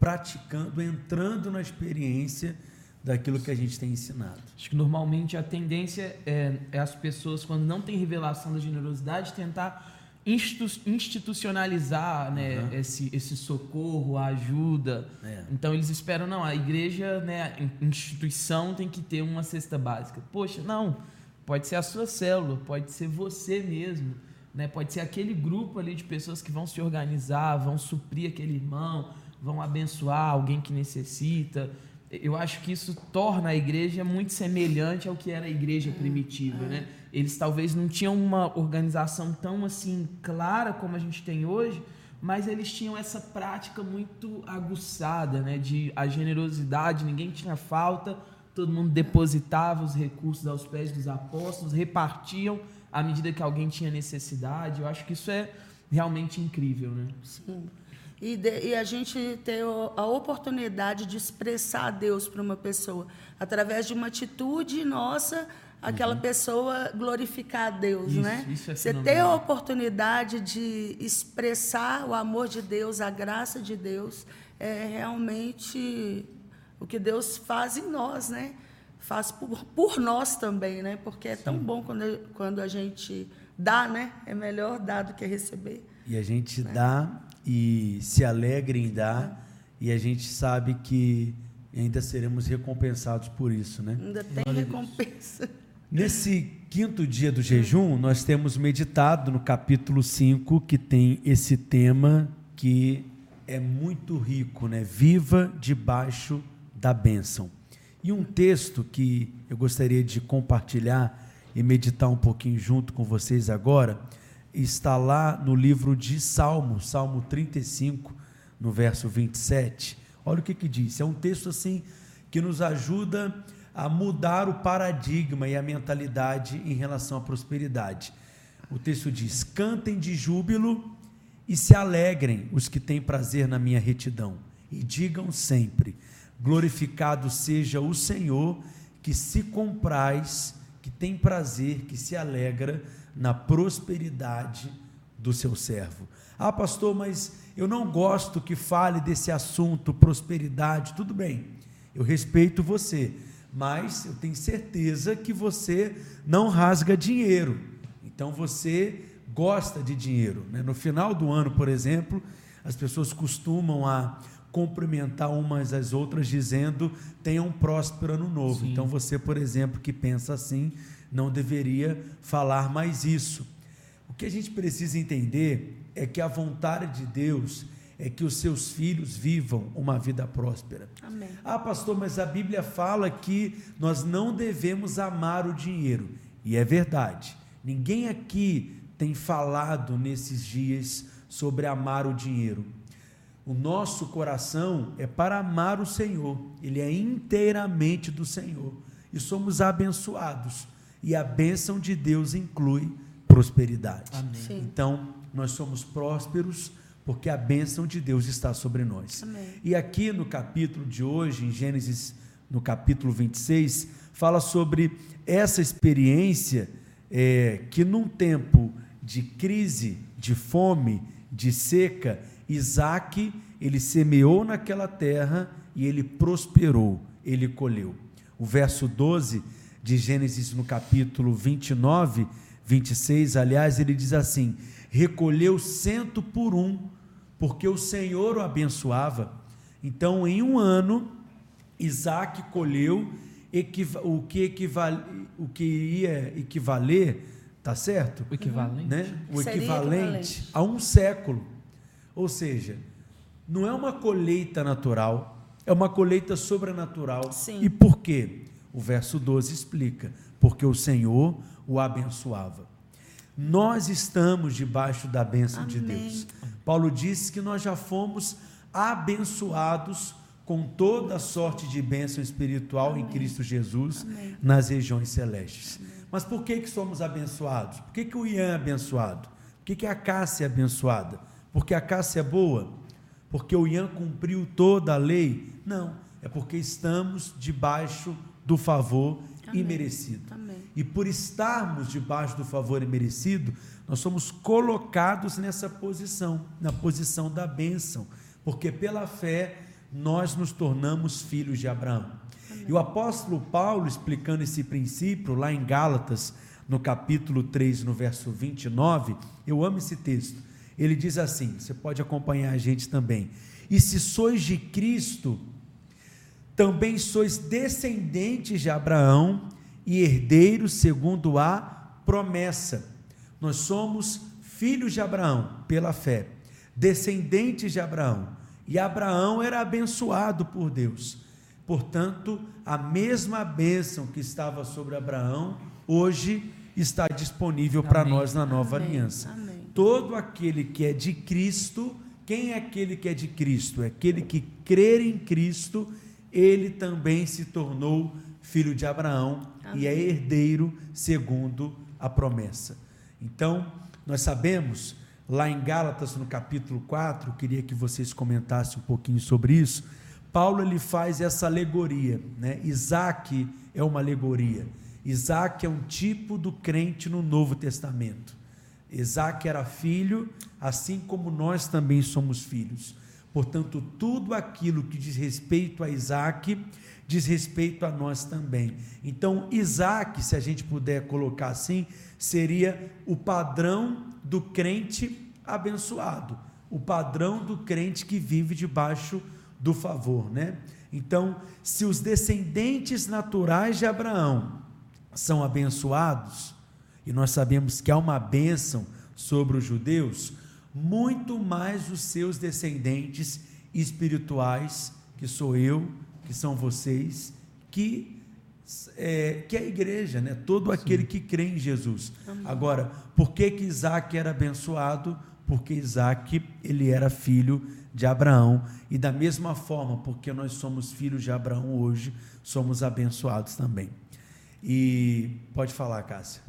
praticando, 0.00 0.82
entrando 0.82 1.50
na 1.50 1.60
experiência 1.60 2.56
daquilo 3.06 3.38
que 3.38 3.50
a 3.52 3.54
gente 3.54 3.78
tem 3.78 3.92
ensinado. 3.92 4.40
Acho 4.56 4.68
que 4.68 4.74
normalmente 4.74 5.36
a 5.36 5.42
tendência 5.42 6.16
é, 6.26 6.56
é 6.72 6.78
as 6.80 6.92
pessoas, 6.94 7.44
quando 7.44 7.62
não 7.62 7.80
tem 7.80 7.96
revelação 7.96 8.52
da 8.52 8.58
generosidade, 8.58 9.32
tentar 9.32 9.94
institu- 10.26 10.80
institucionalizar 10.84 12.32
né, 12.34 12.58
Uhum. 12.58 12.72
esse, 12.72 13.08
esse 13.12 13.36
socorro, 13.36 14.18
a 14.18 14.26
ajuda. 14.26 15.08
É. 15.22 15.44
Então 15.52 15.72
eles 15.72 15.88
esperam, 15.88 16.26
não, 16.26 16.42
a 16.42 16.52
igreja, 16.52 17.20
né, 17.20 17.54
a 17.80 17.84
instituição 17.84 18.74
tem 18.74 18.88
que 18.88 19.00
ter 19.00 19.22
uma 19.22 19.44
cesta 19.44 19.78
básica. 19.78 20.20
Poxa, 20.32 20.60
não, 20.62 20.96
pode 21.46 21.68
ser 21.68 21.76
a 21.76 21.82
sua 21.82 22.06
célula, 22.08 22.56
pode 22.66 22.90
ser 22.90 23.06
você 23.06 23.60
mesmo, 23.60 24.16
né, 24.52 24.66
pode 24.66 24.92
ser 24.92 24.98
aquele 25.00 25.32
grupo 25.32 25.78
ali 25.78 25.94
de 25.94 26.02
pessoas 26.02 26.42
que 26.42 26.50
vão 26.50 26.66
se 26.66 26.80
organizar, 26.80 27.56
vão 27.58 27.78
suprir 27.78 28.30
aquele 28.30 28.54
irmão, 28.56 29.10
vão 29.40 29.62
abençoar 29.62 30.30
alguém 30.30 30.60
que 30.60 30.72
necessita. 30.72 31.70
Eu 32.10 32.36
acho 32.36 32.60
que 32.60 32.70
isso 32.70 32.94
torna 33.12 33.48
a 33.48 33.54
igreja 33.54 34.04
muito 34.04 34.32
semelhante 34.32 35.08
ao 35.08 35.16
que 35.16 35.30
era 35.30 35.46
a 35.46 35.48
igreja 35.48 35.90
primitiva, 35.90 36.64
né? 36.66 36.86
Eles 37.12 37.36
talvez 37.36 37.74
não 37.74 37.88
tinham 37.88 38.14
uma 38.14 38.56
organização 38.56 39.32
tão 39.32 39.64
assim 39.64 40.08
clara 40.22 40.72
como 40.72 40.94
a 40.94 40.98
gente 40.98 41.22
tem 41.22 41.44
hoje, 41.44 41.82
mas 42.20 42.46
eles 42.46 42.72
tinham 42.72 42.96
essa 42.96 43.20
prática 43.20 43.82
muito 43.82 44.42
aguçada, 44.46 45.40
né? 45.40 45.58
De 45.58 45.92
a 45.96 46.06
generosidade, 46.06 47.04
ninguém 47.04 47.30
tinha 47.30 47.56
falta, 47.56 48.16
todo 48.54 48.72
mundo 48.72 48.90
depositava 48.90 49.84
os 49.84 49.94
recursos 49.94 50.46
aos 50.46 50.66
pés 50.66 50.92
dos 50.92 51.08
apóstolos, 51.08 51.72
repartiam 51.72 52.60
à 52.92 53.02
medida 53.02 53.32
que 53.32 53.42
alguém 53.42 53.68
tinha 53.68 53.90
necessidade. 53.90 54.80
Eu 54.80 54.86
acho 54.86 55.04
que 55.04 55.12
isso 55.12 55.30
é 55.30 55.50
realmente 55.90 56.40
incrível, 56.40 56.90
né? 56.90 57.08
Sim. 57.22 57.66
E, 58.20 58.36
de- 58.36 58.68
e 58.68 58.74
a 58.74 58.82
gente 58.82 59.38
ter 59.44 59.62
a 59.62 60.06
oportunidade 60.06 61.04
de 61.06 61.16
expressar 61.16 61.86
a 61.86 61.90
Deus 61.90 62.26
para 62.28 62.40
uma 62.40 62.56
pessoa, 62.56 63.06
através 63.38 63.86
de 63.86 63.92
uma 63.92 64.06
atitude 64.06 64.84
nossa, 64.84 65.46
aquela 65.82 66.16
pessoa 66.16 66.90
glorificar 66.96 67.66
a 67.66 67.70
Deus, 67.70 68.12
Isso, 68.12 68.20
né? 68.22 68.46
isso 68.48 68.70
é 68.70 68.74
Você 68.74 68.94
ter 68.94 69.18
a 69.18 69.34
oportunidade 69.34 70.40
de 70.40 70.96
expressar 70.98 72.06
o 72.08 72.14
amor 72.14 72.48
de 72.48 72.62
Deus, 72.62 73.00
a 73.02 73.10
graça 73.10 73.60
de 73.60 73.76
Deus, 73.76 74.26
é 74.58 74.86
realmente 74.86 76.24
o 76.80 76.86
que 76.86 76.98
Deus 76.98 77.36
faz 77.36 77.76
em 77.76 77.90
nós, 77.90 78.30
né? 78.30 78.54
Faz 78.98 79.30
por, 79.30 79.64
por 79.66 79.98
nós 79.98 80.36
também, 80.36 80.82
né? 80.82 80.96
Porque 81.04 81.28
é 81.28 81.36
tão 81.36 81.56
bom 81.58 81.82
quando, 81.82 82.20
quando 82.34 82.60
a 82.60 82.66
gente 82.66 83.30
dá, 83.58 83.86
né? 83.86 84.12
É 84.24 84.34
melhor 84.34 84.78
dar 84.78 85.02
do 85.02 85.12
que 85.14 85.24
receber. 85.26 85.86
E 86.06 86.16
a 86.16 86.22
gente 86.22 86.62
dá 86.62 87.08
e 87.46 87.98
se 88.00 88.24
alegra 88.24 88.76
em 88.76 88.92
dar, 88.92 89.46
e 89.80 89.92
a 89.92 89.98
gente 89.98 90.24
sabe 90.24 90.74
que 90.82 91.34
ainda 91.74 92.00
seremos 92.00 92.46
recompensados 92.46 93.28
por 93.28 93.52
isso, 93.52 93.82
né? 93.82 93.96
Ainda 94.00 94.24
tem 94.24 94.54
recompensa. 94.54 95.48
Nesse 95.90 96.50
quinto 96.68 97.06
dia 97.06 97.30
do 97.30 97.40
jejum, 97.40 97.96
nós 97.96 98.24
temos 98.24 98.56
meditado 98.56 99.30
no 99.30 99.38
capítulo 99.38 100.02
5, 100.02 100.60
que 100.62 100.76
tem 100.76 101.20
esse 101.24 101.56
tema 101.56 102.28
que 102.56 103.04
é 103.46 103.60
muito 103.60 104.18
rico, 104.18 104.66
né? 104.66 104.82
Viva 104.82 105.52
debaixo 105.60 106.42
da 106.74 106.92
bênção. 106.92 107.50
E 108.02 108.10
um 108.10 108.24
texto 108.24 108.82
que 108.82 109.32
eu 109.48 109.56
gostaria 109.56 110.02
de 110.02 110.20
compartilhar 110.20 111.24
e 111.54 111.62
meditar 111.62 112.08
um 112.08 112.16
pouquinho 112.16 112.58
junto 112.58 112.92
com 112.92 113.04
vocês 113.04 113.48
agora, 113.48 114.00
está 114.62 114.96
lá 114.96 115.36
no 115.36 115.54
livro 115.54 115.94
de 115.94 116.20
Salmos, 116.20 116.88
Salmo 116.88 117.22
35, 117.22 118.14
no 118.58 118.72
verso 118.72 119.08
27. 119.08 119.98
Olha 120.24 120.40
o 120.40 120.42
que 120.42 120.54
que 120.54 120.68
diz. 120.68 120.98
É 121.00 121.04
um 121.04 121.12
texto 121.12 121.48
assim 121.48 121.82
que 122.30 122.40
nos 122.40 122.62
ajuda 122.62 123.44
a 123.74 123.88
mudar 123.88 124.48
o 124.48 124.54
paradigma 124.54 125.46
e 125.46 125.54
a 125.54 125.62
mentalidade 125.62 126.56
em 126.64 126.72
relação 126.72 127.18
à 127.18 127.20
prosperidade. 127.20 128.12
O 128.70 128.78
texto 128.78 129.12
diz: 129.12 129.44
Cantem 129.44 129.98
de 129.98 130.14
júbilo 130.14 130.96
e 131.46 131.56
se 131.56 131.74
alegrem 131.74 132.48
os 132.50 132.68
que 132.68 132.80
têm 132.80 133.00
prazer 133.00 133.46
na 133.46 133.58
minha 133.58 133.78
retidão, 133.78 134.38
e 134.72 134.82
digam 134.82 135.30
sempre: 135.30 135.94
Glorificado 136.40 137.30
seja 137.30 137.80
o 137.80 137.94
Senhor, 137.94 138.58
que 139.02 139.14
se 139.14 139.42
compraz, 139.42 140.54
que 140.82 140.90
tem 140.90 141.16
prazer, 141.16 141.80
que 141.80 141.96
se 141.96 142.16
alegra 142.16 142.82
na 143.16 143.32
prosperidade 143.32 144.70
do 145.18 145.32
seu 145.32 145.56
servo. 145.56 146.06
Ah, 146.38 146.52
pastor, 146.52 146.94
mas 146.94 147.32
eu 147.56 147.66
não 147.66 147.90
gosto 147.90 148.40
que 148.40 148.54
fale 148.54 149.00
desse 149.00 149.32
assunto, 149.32 149.94
prosperidade. 149.94 150.94
Tudo 150.94 151.14
bem, 151.14 151.46
eu 151.94 152.02
respeito 152.04 152.62
você, 152.62 153.14
mas 153.52 154.04
eu 154.04 154.14
tenho 154.14 154.36
certeza 154.36 155.16
que 155.16 155.32
você 155.32 155.96
não 156.26 156.48
rasga 156.48 156.96
dinheiro. 156.96 157.58
Então 158.04 158.30
você 158.30 159.06
gosta 159.34 159.82
de 159.82 159.94
dinheiro. 159.94 160.44
né? 160.50 160.62
No 160.62 160.74
final 160.74 161.14
do 161.14 161.30
ano, 161.30 161.50
por 161.50 161.68
exemplo, 161.68 162.22
as 162.64 162.76
pessoas 162.76 163.12
costumam 163.12 163.86
a 163.86 164.18
cumprimentar 164.52 165.30
umas 165.30 165.74
às 165.74 165.92
outras 165.92 166.26
dizendo 166.26 166.90
tenha 167.22 167.42
um 167.42 167.52
próspero 167.52 168.14
ano 168.14 168.28
novo. 168.28 168.60
Sim. 168.60 168.72
Então 168.72 168.86
você, 168.86 169.18
por 169.18 169.36
exemplo, 169.36 169.78
que 169.80 169.92
pensa 169.92 170.32
assim, 170.32 170.72
não 171.10 171.30
deveria 171.30 172.04
falar 172.20 172.72
mais 172.72 173.04
isso. 173.04 173.46
O 174.08 174.14
que 174.14 174.26
a 174.26 174.30
gente 174.30 174.50
precisa 174.50 174.98
entender 174.98 175.84
é 175.94 176.06
que 176.06 176.20
a 176.20 176.28
vontade 176.28 177.00
de 177.00 177.06
Deus 177.06 177.66
é 177.98 178.10
que 178.10 178.24
os 178.24 178.36
seus 178.36 178.72
filhos 178.72 179.16
vivam 179.16 179.70
uma 179.74 179.98
vida 179.98 180.26
próspera. 180.26 180.88
Amém. 181.02 181.30
Ah, 181.42 181.58
pastor, 181.58 181.96
mas 181.96 182.18
a 182.18 182.26
Bíblia 182.26 182.62
fala 182.62 183.10
que 183.10 183.62
nós 183.78 184.04
não 184.04 184.34
devemos 184.34 184.98
amar 184.98 185.46
o 185.46 185.54
dinheiro. 185.54 186.10
E 186.44 186.56
é 186.56 186.64
verdade. 186.64 187.36
Ninguém 187.64 188.08
aqui 188.08 188.80
tem 188.98 189.14
falado 189.14 189.98
nesses 189.98 190.44
dias 190.44 191.06
sobre 191.28 191.66
amar 191.66 192.06
o 192.06 192.14
dinheiro. 192.14 192.64
O 193.44 193.54
nosso 193.54 194.08
coração 194.08 194.92
é 194.98 195.06
para 195.06 195.38
amar 195.38 195.80
o 195.80 195.86
Senhor, 195.86 196.36
ele 196.62 196.80
é 196.80 196.90
inteiramente 196.90 198.10
do 198.10 198.24
Senhor. 198.24 198.74
E 199.12 199.20
somos 199.20 199.60
abençoados. 199.60 200.66
E 201.06 201.14
a 201.14 201.22
bênção 201.22 201.78
de 201.78 201.94
Deus 201.94 202.34
inclui 202.34 202.92
prosperidade. 203.28 204.10
Amém. 204.12 204.60
Então, 204.60 205.14
nós 205.32 205.52
somos 205.52 205.84
prósperos 205.84 206.72
porque 207.04 207.30
a 207.30 207.36
bênção 207.36 207.86
de 207.86 208.00
Deus 208.00 208.26
está 208.26 208.52
sobre 208.52 208.84
nós. 208.84 209.22
Amém. 209.22 209.46
E 209.62 209.72
aqui 209.76 210.10
no 210.10 210.24
capítulo 210.24 210.84
de 210.84 211.04
hoje, 211.04 211.44
em 211.44 211.52
Gênesis, 211.52 212.12
no 212.50 212.60
capítulo 212.60 213.12
26, 213.12 213.86
fala 214.12 214.40
sobre 214.40 214.98
essa 215.24 215.62
experiência 215.62 216.68
é, 217.08 217.66
que 217.70 217.84
num 217.84 218.08
tempo 218.08 218.74
de 219.00 219.22
crise, 219.22 219.98
de 220.18 220.34
fome, 220.34 221.00
de 221.30 221.52
seca, 221.52 222.20
Isaac, 222.48 223.32
ele 223.60 223.78
semeou 223.78 224.44
naquela 224.44 224.88
terra 224.88 225.52
e 225.72 225.86
ele 225.86 226.02
prosperou, 226.02 227.00
ele 227.24 227.46
colheu. 227.46 227.94
O 228.36 228.44
verso 228.44 228.88
12 228.88 229.44
de 229.86 229.96
Gênesis, 229.96 230.52
no 230.52 230.64
capítulo 230.64 231.32
29, 231.32 232.26
26, 232.66 233.36
aliás, 233.36 233.78
ele 233.78 233.94
diz 233.94 234.12
assim: 234.12 234.56
recolheu 234.90 235.60
cento 235.60 236.20
por 236.20 236.56
um, 236.56 236.76
porque 237.38 237.68
o 237.68 237.78
Senhor 237.78 238.36
o 238.36 238.40
abençoava. 238.40 239.32
Então, 239.84 240.26
em 240.26 240.42
um 240.42 240.58
ano, 240.58 241.12
Isaac 241.78 242.50
colheu 242.50 243.12
o 244.02 244.22
que, 244.22 244.42
equivale, 244.42 245.04
o 245.38 245.46
que 245.46 245.62
ia 245.62 246.36
equivaler, 246.36 247.24
tá 247.62 247.76
certo? 247.76 248.26
O 248.28 248.34
equivalente? 248.34 248.88
Né? 248.88 249.16
O 249.32 249.40
Seria 249.40 249.58
equivalente. 249.58 250.48
a 250.52 250.64
um 250.64 250.80
século. 250.80 251.46
Ou 252.12 252.26
seja, 252.28 252.76
não 253.48 253.64
é 253.64 253.72
uma 253.72 253.92
colheita 253.92 254.64
natural, 254.64 255.46
é 255.64 255.72
uma 255.72 255.88
colheita 255.88 256.34
sobrenatural. 256.34 257.30
Sim. 257.30 257.62
E 257.62 257.70
por 257.70 257.98
quê? 257.98 258.46
O 258.76 258.80
verso 258.80 259.18
12 259.18 259.54
explica: 259.54 260.12
porque 260.38 260.66
o 260.66 260.74
Senhor 260.74 261.40
o 261.66 261.80
abençoava. 261.80 262.68
Nós 263.34 263.88
estamos 263.88 264.54
debaixo 264.54 265.08
da 265.08 265.24
bênção 265.24 265.66
de 265.66 265.78
Amém. 265.78 265.96
Deus. 265.96 266.26
Paulo 266.62 266.90
disse 266.90 267.32
que 267.32 267.40
nós 267.40 267.62
já 267.62 267.74
fomos 267.74 268.36
abençoados 268.72 270.14
com 270.44 270.62
toda 270.62 271.16
a 271.16 271.18
sorte 271.18 271.66
de 271.68 271.80
bênção 271.80 272.22
espiritual 272.22 272.90
Amém. 272.90 273.04
em 273.04 273.06
Cristo 273.08 273.42
Jesus 273.42 274.02
Amém. 274.02 274.36
nas 274.42 274.68
regiões 274.68 275.08
celestes. 275.08 275.80
Mas 276.12 276.24
por 276.24 276.44
que, 276.44 276.60
que 276.60 276.68
somos 276.68 277.00
abençoados? 277.00 277.80
Por 277.80 277.92
que, 277.94 278.04
que 278.04 278.16
o 278.16 278.26
Ian 278.26 278.42
é 278.42 278.54
abençoado? 278.54 279.28
Por 279.28 279.64
que, 279.64 279.74
que 279.74 279.86
a 279.86 279.94
Cássia 279.94 280.44
é 280.44 280.46
abençoada? 280.46 281.18
Porque 281.50 281.74
a 281.74 281.80
Cássia 281.80 282.20
é 282.20 282.22
boa? 282.22 282.74
Porque 283.30 283.56
o 283.56 283.66
Ian 283.66 283.88
cumpriu 283.88 284.46
toda 284.54 284.94
a 284.94 284.98
lei? 284.98 285.60
Não, 285.64 285.94
é 286.20 286.28
porque 286.28 286.58
estamos 286.58 287.34
debaixo 287.38 288.16
do 288.46 288.56
favor 288.56 289.18
imerecido. 289.52 290.34
E 290.74 290.84
por 290.84 291.06
estarmos 291.06 291.88
debaixo 291.88 292.36
do 292.36 292.44
favor 292.44 292.82
imerecido, 292.82 293.52
nós 293.88 293.98
somos 293.98 294.30
colocados 294.30 295.38
nessa 295.38 295.68
posição, 295.68 296.46
na 296.60 296.72
posição 296.72 297.30
da 297.30 297.46
bênção, 297.46 298.06
porque 298.44 298.70
pela 298.70 299.06
fé 299.06 299.62
nós 299.92 300.36
nos 300.36 300.52
tornamos 300.52 301.22
filhos 301.22 301.58
de 301.58 301.66
Abraão. 301.66 302.12
Amém. 302.50 302.66
E 302.68 302.72
o 302.72 302.78
apóstolo 302.78 303.40
Paulo, 303.40 303.86
explicando 303.86 304.42
esse 304.42 304.62
princípio, 304.64 305.34
lá 305.34 305.52
em 305.52 305.64
Gálatas, 305.64 306.34
no 306.68 306.78
capítulo 306.78 307.44
3, 307.44 307.84
no 307.84 307.94
verso 307.94 308.30
29, 308.30 309.16
eu 309.46 309.64
amo 309.64 309.78
esse 309.78 309.96
texto. 309.96 310.42
Ele 310.78 310.94
diz 310.94 311.16
assim: 311.16 311.58
você 311.58 311.72
pode 311.72 312.02
acompanhar 312.02 312.52
a 312.52 312.58
gente 312.58 312.88
também. 312.88 313.30
E 313.70 313.80
se 313.80 313.98
sois 313.98 314.42
de 314.42 314.56
Cristo, 314.58 315.38
também 316.56 316.98
sois 316.98 317.38
descendentes 317.38 318.62
de 318.62 318.70
Abraão 318.70 319.48
e 319.84 320.00
herdeiros 320.00 320.72
segundo 320.72 321.38
a 321.38 321.60
promessa. 322.04 322.88
Nós 323.40 323.56
somos 323.56 324.22
filhos 324.40 324.94
de 324.94 325.00
Abraão 325.00 325.64
pela 325.68 325.92
fé, 325.92 326.26
descendentes 326.74 327.72
de 327.72 327.78
Abraão 327.78 328.34
e 328.66 328.78
Abraão 328.78 329.42
era 329.42 329.60
abençoado 329.60 330.44
por 330.44 330.70
Deus. 330.70 331.18
Portanto, 331.66 332.40
a 332.64 332.76
mesma 332.76 333.44
bênção 333.44 334.06
que 334.06 334.20
estava 334.20 334.64
sobre 334.64 334.96
Abraão, 334.96 335.56
hoje 335.86 336.50
está 336.76 337.06
disponível 337.08 337.82
para 337.82 338.04
nós 338.04 338.34
na 338.34 338.44
nova 338.44 338.76
Amém. 338.76 338.88
aliança. 338.88 339.30
Amém. 339.30 339.66
Todo 339.72 340.14
aquele 340.14 340.64
que 340.64 340.84
é 340.84 340.92
de 340.92 341.12
Cristo, 341.12 341.94
quem 342.24 342.52
é 342.52 342.56
aquele 342.56 342.96
que 342.96 343.08
é 343.08 343.14
de 343.14 343.28
Cristo? 343.28 343.82
É 343.82 343.86
aquele 343.86 344.22
que 344.22 344.40
crer 344.64 345.00
em 345.00 345.18
Cristo, 345.18 345.92
ele 346.38 346.70
também 346.70 347.24
se 347.24 347.46
tornou 347.46 348.14
filho 348.42 348.74
de 348.74 348.84
Abraão 348.84 349.40
Amém. 349.64 349.82
e 349.82 349.86
é 349.86 349.98
herdeiro 349.98 350.76
segundo 350.92 351.74
a 351.98 352.10
promessa. 352.10 352.76
Então, 353.20 353.72
nós 354.06 354.20
sabemos 354.20 354.94
lá 355.26 355.48
em 355.48 355.60
Gálatas, 355.60 356.14
no 356.14 356.26
capítulo 356.26 356.80
4, 356.82 357.32
queria 357.32 357.62
que 357.62 357.74
vocês 357.74 358.12
comentassem 358.12 358.78
um 358.78 358.82
pouquinho 358.82 359.18
sobre 359.18 359.54
isso. 359.54 359.84
Paulo 360.30 360.60
ele 360.60 360.78
faz 360.78 361.22
essa 361.22 361.46
alegoria, 361.46 362.20
né? 362.38 362.60
Isaac 362.62 363.48
é 363.74 363.82
uma 363.82 364.00
alegoria. 364.00 364.66
Isaac 365.04 365.64
é 365.64 365.68
um 365.68 365.80
tipo 365.82 366.36
do 366.36 366.52
crente 366.52 367.08
no 367.08 367.22
Novo 367.22 367.54
Testamento. 367.54 368.36
Isaac 368.90 369.48
era 369.48 369.64
filho, 369.64 370.28
assim 370.60 371.00
como 371.00 371.30
nós 371.30 371.66
também 371.66 372.02
somos 372.02 372.42
filhos. 372.42 372.94
Portanto, 373.36 373.84
tudo 373.98 374.32
aquilo 374.32 374.84
que 374.84 374.96
diz 374.96 375.14
respeito 375.14 375.84
a 375.84 375.90
Isaac 375.90 376.58
diz 377.06 377.26
respeito 377.26 377.84
a 377.84 377.90
nós 377.90 378.24
também. 378.24 378.78
Então, 379.04 379.46
Isaac, 379.50 380.24
se 380.24 380.34
a 380.34 380.40
gente 380.40 380.64
puder 380.64 381.06
colocar 381.06 381.48
assim, 381.48 381.86
seria 382.18 382.90
o 383.04 383.14
padrão 383.14 384.06
do 384.24 384.40
crente 384.40 385.30
abençoado, 385.44 386.38
o 386.70 386.80
padrão 386.80 387.44
do 387.44 387.58
crente 387.58 388.06
que 388.06 388.18
vive 388.18 388.54
debaixo 388.54 389.20
do 389.60 389.74
favor, 389.74 390.30
né? 390.30 390.56
Então, 390.90 391.36
se 391.62 391.84
os 391.84 392.00
descendentes 392.00 393.06
naturais 393.06 393.78
de 393.78 393.84
Abraão 393.84 394.62
são 395.14 395.44
abençoados, 395.44 396.54
e 397.04 397.12
nós 397.12 397.32
sabemos 397.32 397.82
que 397.82 397.90
há 397.90 397.98
uma 397.98 398.18
bênção 398.18 398.86
sobre 399.14 399.58
os 399.58 399.64
judeus, 399.64 400.32
muito 400.76 401.38
mais 401.38 401.90
os 401.90 402.00
seus 402.00 402.36
descendentes 402.36 403.40
espirituais, 403.72 404.92
que 405.16 405.26
sou 405.26 405.56
eu, 405.56 405.90
que 406.26 406.34
são 406.34 406.54
vocês, 406.54 407.32
que 407.70 408.20
é, 408.96 409.44
que 409.48 409.56
é 409.56 409.60
a 409.60 409.66
igreja, 409.66 410.20
né? 410.20 410.34
todo 410.34 410.70
aquele 410.70 411.02
Sim. 411.02 411.08
que 411.08 411.20
crê 411.20 411.54
em 411.54 411.58
Jesus. 411.58 412.12
Amém. 412.26 412.42
Agora, 412.44 412.90
por 413.14 413.32
que, 413.32 413.50
que 413.52 413.64
Isaac 413.64 414.18
era 414.18 414.30
abençoado? 414.30 415.16
Porque 415.46 415.72
Isaac 415.72 416.44
ele 416.62 416.90
era 416.90 417.08
filho 417.08 417.64
de 417.94 418.04
Abraão. 418.04 418.62
E 418.90 418.98
da 418.98 419.12
mesma 419.12 419.54
forma, 419.54 419.98
porque 419.98 420.32
nós 420.32 420.52
somos 420.52 420.92
filhos 420.92 421.22
de 421.22 421.30
Abraão 421.30 421.80
hoje, 421.80 422.12
somos 422.42 422.82
abençoados 422.82 423.54
também. 423.54 423.88
E 424.62 425.38
pode 425.54 425.72
falar, 425.72 426.02
Cássia. 426.02 426.45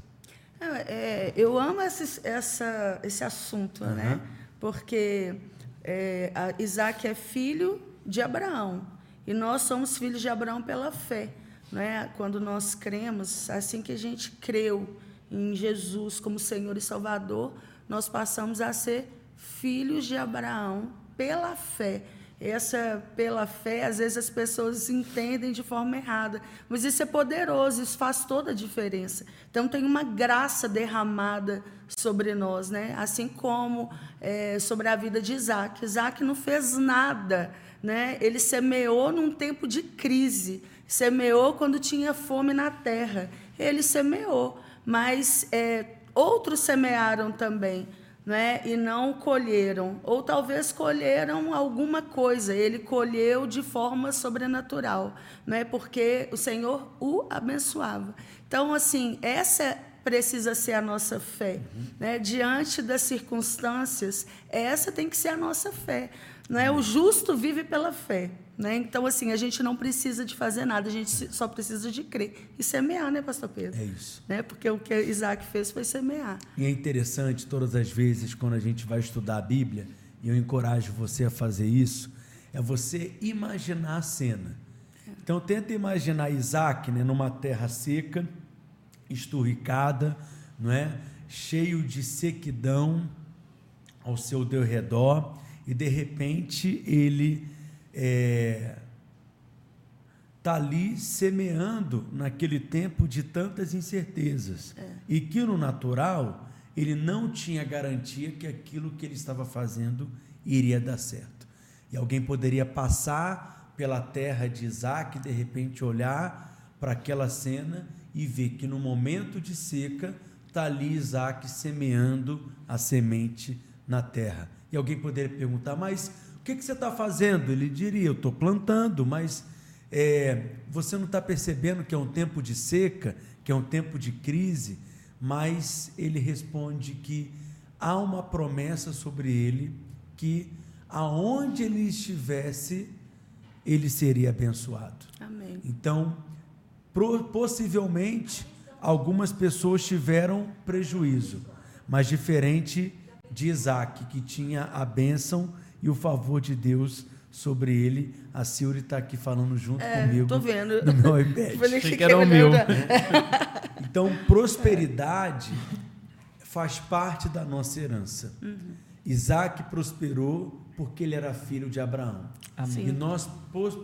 É, 0.60 0.66
é 0.66 1.34
eu 1.36 1.58
amo 1.58 1.82
esse, 1.82 2.26
essa, 2.28 3.00
esse 3.04 3.24
assunto, 3.24 3.84
uhum. 3.84 3.96
né? 3.96 4.22
Porque 4.60 5.36
é, 5.84 6.32
Isaac 6.60 7.08
é 7.08 7.14
filho 7.14 7.82
de 8.06 8.22
Abraão. 8.22 8.86
E 9.26 9.34
nós 9.34 9.64
somos 9.64 9.98
filhos 9.98 10.22
de 10.22 10.30
Abraão 10.30 10.62
pela 10.62 10.92
fé. 10.92 11.30
Né? 11.72 12.10
Quando 12.16 12.40
nós 12.40 12.74
cremos, 12.74 13.50
assim 13.50 13.82
que 13.82 13.92
a 13.92 13.98
gente 13.98 14.32
creu 14.32 14.98
em 15.30 15.54
Jesus 15.54 16.20
como 16.20 16.40
Senhor 16.40 16.78
e 16.78 16.82
Salvador, 16.82 17.54
nós 17.90 18.08
passamos 18.08 18.62
a 18.62 18.72
ser 18.72 19.12
filhos 19.36 20.06
de 20.06 20.16
Abraão 20.16 20.92
pela 21.16 21.56
fé. 21.56 22.04
Essa 22.40 23.04
pela 23.16 23.48
fé, 23.48 23.86
às 23.86 23.98
vezes 23.98 24.18
as 24.18 24.30
pessoas 24.30 24.90
entendem 24.90 25.52
de 25.52 25.64
forma 25.64 25.98
errada, 25.98 26.42
mas 26.70 26.84
isso 26.84 27.02
é 27.02 27.06
poderoso, 27.06 27.82
isso 27.82 27.98
faz 27.98 28.26
toda 28.26 28.52
a 28.52 28.54
diferença. 28.54 29.26
Então 29.50 29.68
tem 29.68 29.84
uma 29.84 30.04
graça 30.04 30.70
derramada 30.70 31.64
sobre 31.88 32.36
nós, 32.36 32.70
né? 32.70 32.94
Assim 32.98 33.28
como 33.28 33.90
é, 34.22 34.60
sobre 34.60 34.88
a 34.88 34.96
vida 34.96 35.20
de 35.20 35.34
Isaac. 35.34 35.84
Isaac 35.84 36.24
não 36.24 36.36
fez 36.36 36.78
nada, 36.78 37.52
né? 37.82 38.18
Ele 38.22 38.38
semeou 38.38 39.12
num 39.12 39.32
tempo 39.32 39.68
de 39.68 39.82
crise 39.82 40.64
semeou 40.88 41.54
quando 41.54 41.80
tinha 41.80 42.14
fome 42.14 42.54
na 42.54 42.72
terra. 42.72 43.30
Ele 43.60 43.84
semeou, 43.84 44.60
mas 44.86 45.48
é, 45.52 45.86
outros 46.16 46.62
semearam 46.62 47.32
também. 47.32 47.88
Né, 48.28 48.60
e 48.66 48.76
não 48.76 49.14
colheram, 49.14 50.02
ou 50.04 50.22
talvez 50.22 50.74
colheram 50.74 51.54
alguma 51.54 52.02
coisa, 52.02 52.54
ele 52.54 52.78
colheu 52.78 53.48
de 53.48 53.64
forma 53.64 54.12
sobrenatural, 54.12 55.16
né, 55.46 55.64
porque 55.64 56.28
o 56.30 56.36
Senhor 56.36 56.92
o 57.00 57.26
abençoava. 57.30 58.14
Então, 58.46 58.74
assim, 58.74 59.18
essa 59.22 59.78
precisa 60.04 60.56
ser 60.56 60.74
a 60.74 60.82
nossa 60.82 61.22
fé. 61.22 61.62
Uhum. 61.74 61.86
Né, 62.00 62.20
diante 62.20 62.82
das 62.82 63.02
circunstâncias, 63.02 64.26
essa 64.50 64.92
tem 64.92 65.10
que 65.10 65.16
ser 65.16 65.30
a 65.30 65.38
nossa 65.38 65.72
fé. 65.72 66.10
Né? 66.50 66.72
O 66.72 66.82
justo 66.82 67.36
vive 67.36 67.64
pela 67.64 67.92
fé. 67.92 68.32
Né? 68.58 68.76
Então, 68.76 69.06
assim, 69.06 69.32
a 69.32 69.36
gente 69.36 69.62
não 69.62 69.76
precisa 69.76 70.26
de 70.26 70.36
fazer 70.36 70.66
nada, 70.66 70.90
a 70.90 70.92
gente 70.92 71.32
só 71.32 71.48
precisa 71.48 71.92
de 71.92 72.04
crer 72.04 72.50
e 72.58 72.64
semear, 72.64 73.12
né, 73.12 73.22
Pastor 73.22 73.50
Pedro? 73.50 73.80
É 73.80 73.86
isso. 73.86 74.24
Né? 74.28 74.42
Porque 74.42 74.68
o 74.68 74.80
que 74.80 75.00
Isaac 75.00 75.46
fez 75.46 75.70
foi 75.70 75.84
semear. 75.84 76.40
E 76.58 76.66
é 76.66 76.70
interessante, 76.70 77.46
todas 77.46 77.76
as 77.76 77.92
vezes, 77.92 78.34
quando 78.34 78.54
a 78.54 78.60
gente 78.60 78.86
vai 78.86 79.00
estudar 79.00 79.38
a 79.38 79.42
Bíblia, 79.42 79.88
e 80.24 80.30
eu 80.30 80.36
encorajo 80.36 80.92
você 80.94 81.26
a 81.26 81.30
fazer 81.30 81.68
isso, 81.68 82.12
é 82.52 82.60
você 82.60 83.14
imaginar 83.22 83.98
a 83.98 84.02
cena. 84.02 84.58
Então, 85.22 85.40
tenta 85.40 85.72
imaginar 85.72 86.32
Isaac 86.32 86.90
né, 86.92 87.04
numa 87.04 87.30
terra 87.30 87.68
seca, 87.68 88.28
esturricada, 89.08 90.18
não 90.60 90.72
é? 90.72 90.98
cheio 91.28 91.84
de 91.84 92.02
sequidão 92.02 93.10
ao 94.04 94.16
seu 94.16 94.42
redor, 94.62 95.38
e 95.66 95.74
de 95.74 95.88
repente 95.90 96.82
ele 96.86 97.46
é, 97.94 98.78
tá 100.44 100.56
ali 100.56 100.98
semeando 100.98 102.06
naquele 102.12 102.60
tempo 102.60 103.08
de 103.08 103.24
tantas 103.24 103.74
incertezas. 103.74 104.74
É. 104.78 104.90
E 105.10 105.22
que 105.22 105.44
no 105.44 105.58
natural 105.58 106.50
ele 106.76 106.96
não 106.96 107.32
tinha 107.32 107.64
garantia 107.64 108.32
que 108.32 108.46
aquilo 108.46 108.92
que 108.92 109.06
ele 109.06 109.16
estava 109.16 109.44
fazendo 109.44 110.10
iria 110.46 110.80
dar 110.80 110.98
certo. 110.98 111.48
E 111.92 111.98
alguém 111.98 112.22
poderia 112.22 112.66
passar 112.66 113.74
pela 113.76 114.00
terra 114.00 114.48
de 114.48 114.66
Isaac 114.66 115.18
e 115.18 115.22
de 115.22 115.32
repente 115.32 115.84
olhar 115.84 116.76
para 116.80 116.92
aquela 116.92 117.30
cena 117.30 117.88
e 118.14 118.26
ver 118.26 118.50
que 118.52 118.68
no 118.68 118.80
momento 118.80 119.42
de 119.42 119.56
seca 119.56 120.16
está 120.48 120.64
ali 120.64 120.94
Isaac 120.94 121.50
semeando 121.50 122.52
a 122.68 122.78
semente 122.78 123.62
na 123.88 124.02
terra. 124.02 124.50
E 124.72 124.78
alguém 124.78 125.00
poderia 125.00 125.36
perguntar, 125.36 125.76
mas 125.76 126.12
que, 126.48 126.56
que 126.56 126.64
você 126.64 126.72
está 126.72 126.90
fazendo? 126.90 127.52
Ele 127.52 127.68
diria: 127.68 128.08
Eu 128.08 128.14
estou 128.14 128.32
plantando, 128.32 129.06
mas 129.06 129.44
é, 129.92 130.52
você 130.70 130.98
não 130.98 131.04
está 131.04 131.22
percebendo 131.22 131.84
que 131.84 131.94
é 131.94 131.98
um 131.98 132.08
tempo 132.08 132.42
de 132.42 132.56
seca, 132.56 133.18
que 133.44 133.52
é 133.52 133.56
um 133.56 133.62
tempo 133.62 134.00
de 134.00 134.14
crise? 134.14 134.80
Mas 135.20 135.92
ele 135.98 136.20
responde 136.20 136.94
que 136.94 137.34
há 137.78 137.98
uma 137.98 138.24
promessa 138.24 138.94
sobre 138.94 139.30
ele 139.30 139.74
que 140.16 140.50
aonde 140.88 141.64
ele 141.64 141.82
estivesse, 141.82 142.90
ele 143.66 143.90
seria 143.90 144.30
abençoado. 144.30 145.06
Amém. 145.20 145.60
Então, 145.66 146.16
possivelmente, 147.34 148.48
algumas 148.80 149.34
pessoas 149.34 149.86
tiveram 149.86 150.48
prejuízo, 150.66 151.42
mas 151.90 152.08
diferente 152.08 152.94
de 153.30 153.50
Isaac, 153.50 154.06
que 154.06 154.22
tinha 154.22 154.64
a 154.64 154.86
bênção 154.86 155.54
e 155.82 155.90
o 155.90 155.96
favor 155.96 156.40
de 156.42 156.56
Deus 156.56 157.06
sobre 157.30 157.72
ele. 157.76 158.16
A 158.34 158.44
Silvia 158.44 158.82
está 158.82 158.98
aqui 158.98 159.16
falando 159.18 159.58
junto 159.58 159.84
comigo 159.84 160.26
É, 160.26 160.28
tô 160.28 160.40
vendo. 160.40 160.84
no 160.86 160.94
meu 160.94 161.20
iPad. 161.22 161.56
Falei, 161.58 161.78
Achei 161.78 161.98
que 161.98 162.04
era 162.04 162.18
o 162.18 162.26
meu. 162.26 162.52
Então, 163.80 164.12
prosperidade 164.28 165.52
faz 166.40 166.80
parte 166.80 167.30
da 167.30 167.44
nossa 167.46 167.80
herança. 167.80 168.34
Isaac 169.06 169.64
prosperou 169.70 170.62
porque 170.76 171.04
ele 171.04 171.16
era 171.16 171.34
filho 171.34 171.70
de 171.70 171.80
Abraão. 171.80 172.30
Amém. 172.56 172.90
E 172.90 172.92
nós 172.92 173.30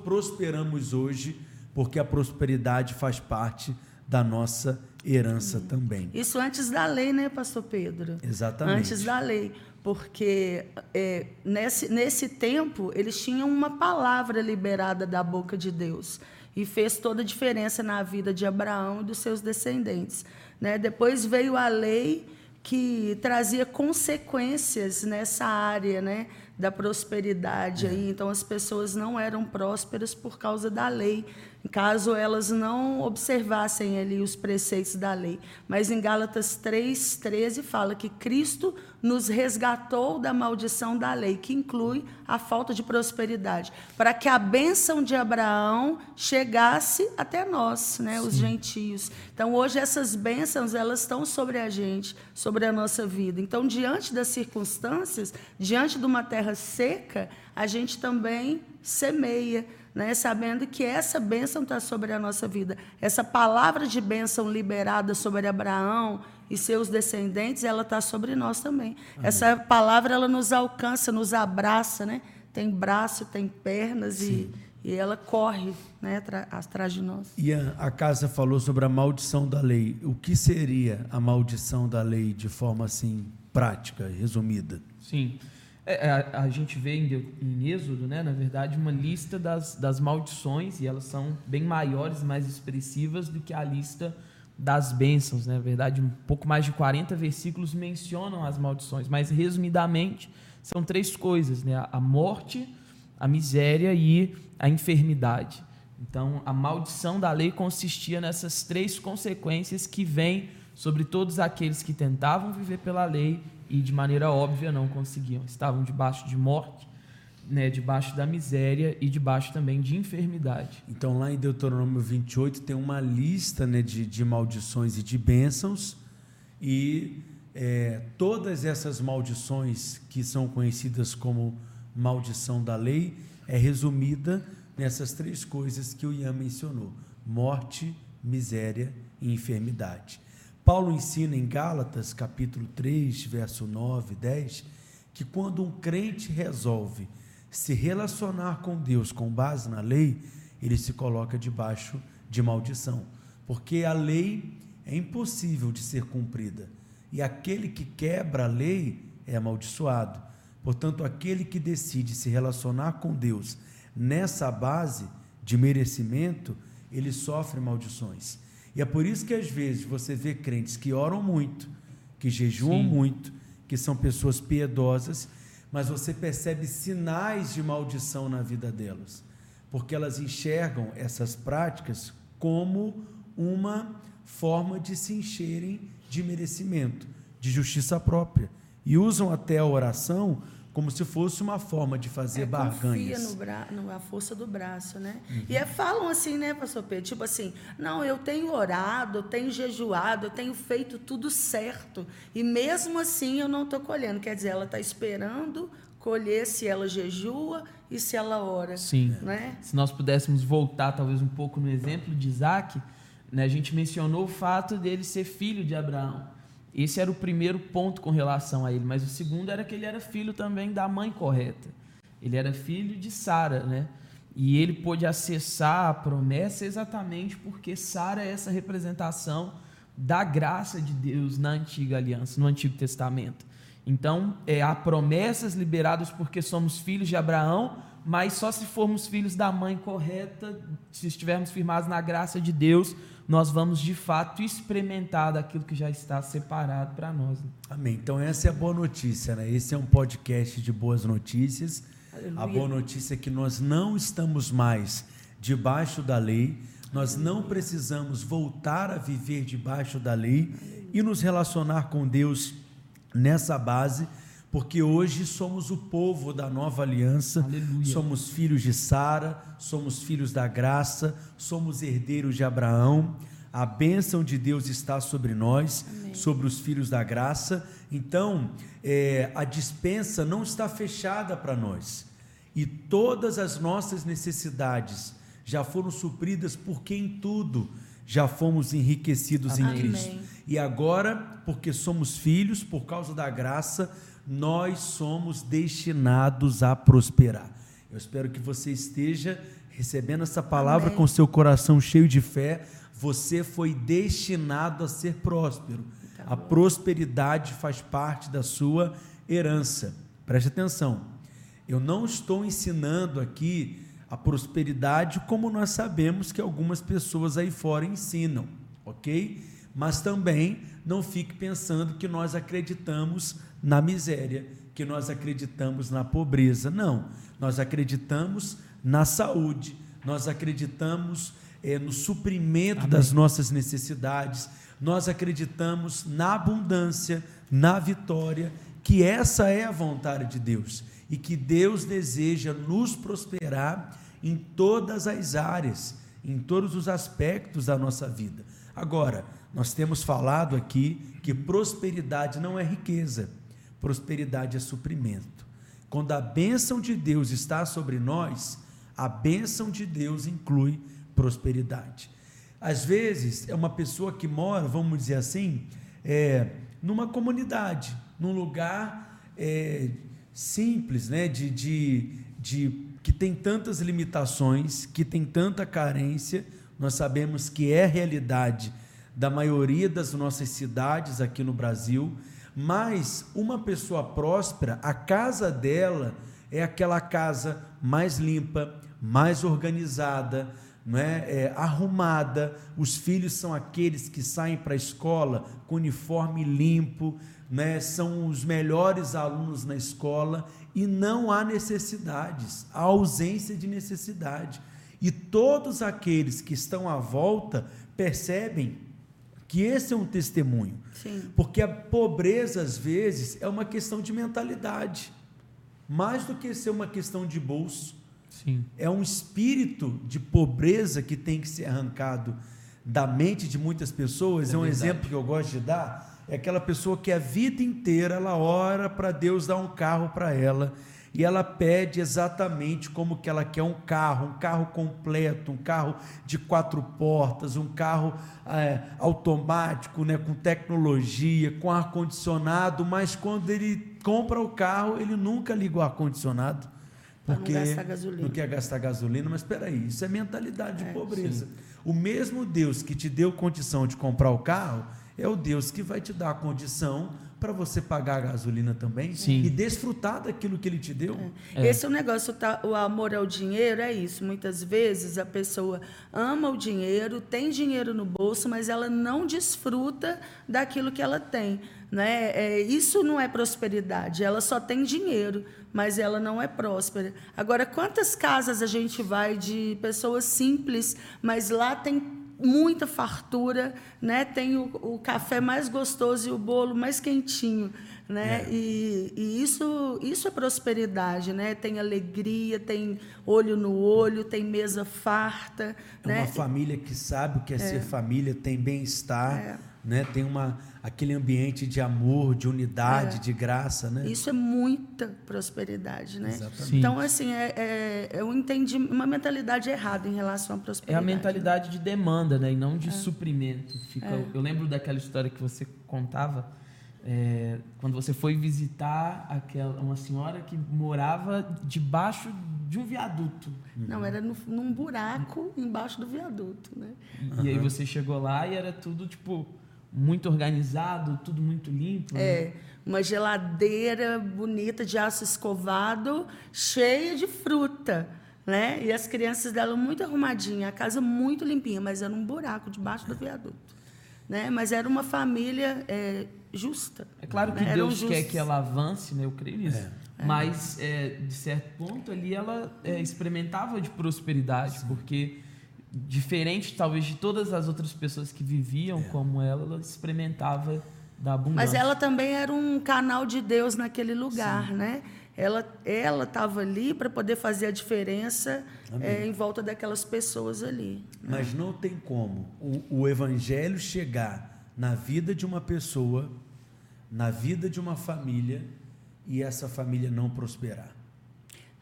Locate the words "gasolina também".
458.22-459.14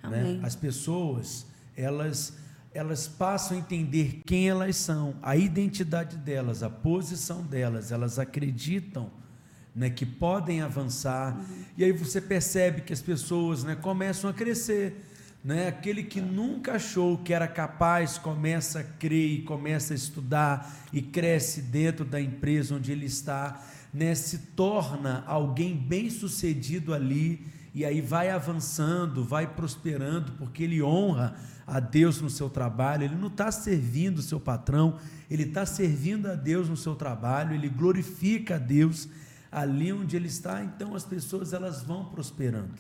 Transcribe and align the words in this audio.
Né? 0.04 0.40
As 0.44 0.56
pessoas 0.56 1.46
elas 1.76 2.38
elas 2.74 3.08
passam 3.08 3.58
a 3.58 3.60
entender 3.60 4.22
quem 4.26 4.48
elas 4.48 4.76
são, 4.78 5.16
a 5.22 5.36
identidade 5.36 6.16
delas, 6.18 6.64
a 6.64 6.70
posição 6.70 7.42
delas, 7.42 7.92
elas 7.92 8.18
acreditam 8.18 9.12
né, 9.76 9.90
que 9.90 10.06
podem 10.06 10.62
avançar, 10.62 11.38
uhum. 11.38 11.64
e 11.78 11.84
aí 11.84 11.92
você 11.92 12.20
percebe 12.20 12.82
que 12.82 12.94
as 12.94 13.02
pessoas 13.02 13.64
né, 13.64 13.76
começam 13.76 14.30
a 14.30 14.34
crescer. 14.34 15.06
Né? 15.44 15.68
Aquele 15.68 16.04
que 16.04 16.22
nunca 16.22 16.74
achou 16.74 17.18
que 17.18 17.34
era 17.34 17.48
capaz 17.48 18.18
começa 18.18 18.82
a 18.82 18.84
crer 18.84 19.40
e 19.40 19.42
começa 19.42 19.94
a 19.94 19.96
estudar 19.96 20.88
e 20.94 21.02
cresce 21.02 21.62
dentro 21.62 22.06
da 22.06 22.22
empresa 22.22 22.76
onde 22.76 22.92
ele 22.92 23.06
está, 23.06 23.64
né? 23.94 24.14
se 24.14 24.38
torna 24.56 25.24
alguém 25.26 25.76
bem 25.76 26.10
sucedido 26.10 26.94
ali 26.94 27.44
e 27.74 27.86
aí 27.86 28.02
vai 28.02 28.30
avançando, 28.30 29.24
vai 29.24 29.48
prosperando, 29.48 30.34
porque 30.34 30.64
ele 30.64 30.82
honra 30.82 31.36
a 31.66 31.80
Deus 31.80 32.20
no 32.20 32.30
seu 32.30 32.50
trabalho, 32.50 33.04
ele 33.04 33.16
não 33.16 33.28
está 33.28 33.50
servindo 33.50 34.18
o 34.18 34.22
seu 34.22 34.40
patrão, 34.40 34.98
ele 35.30 35.44
está 35.44 35.66
servindo 35.66 36.28
a 36.28 36.36
Deus 36.36 36.68
no 36.68 36.76
seu 36.76 36.96
trabalho, 36.96 37.54
ele 37.54 37.70
glorifica 37.70 38.56
a 38.56 38.58
Deus 38.58 39.08
ali 39.50 39.92
onde 39.94 40.16
ele 40.16 40.28
está, 40.28 40.64
então 40.64 40.96
as 40.96 41.06
pessoas 41.06 41.54
elas 41.54 41.82
vão 41.82 42.06
prosperando, 42.06 42.74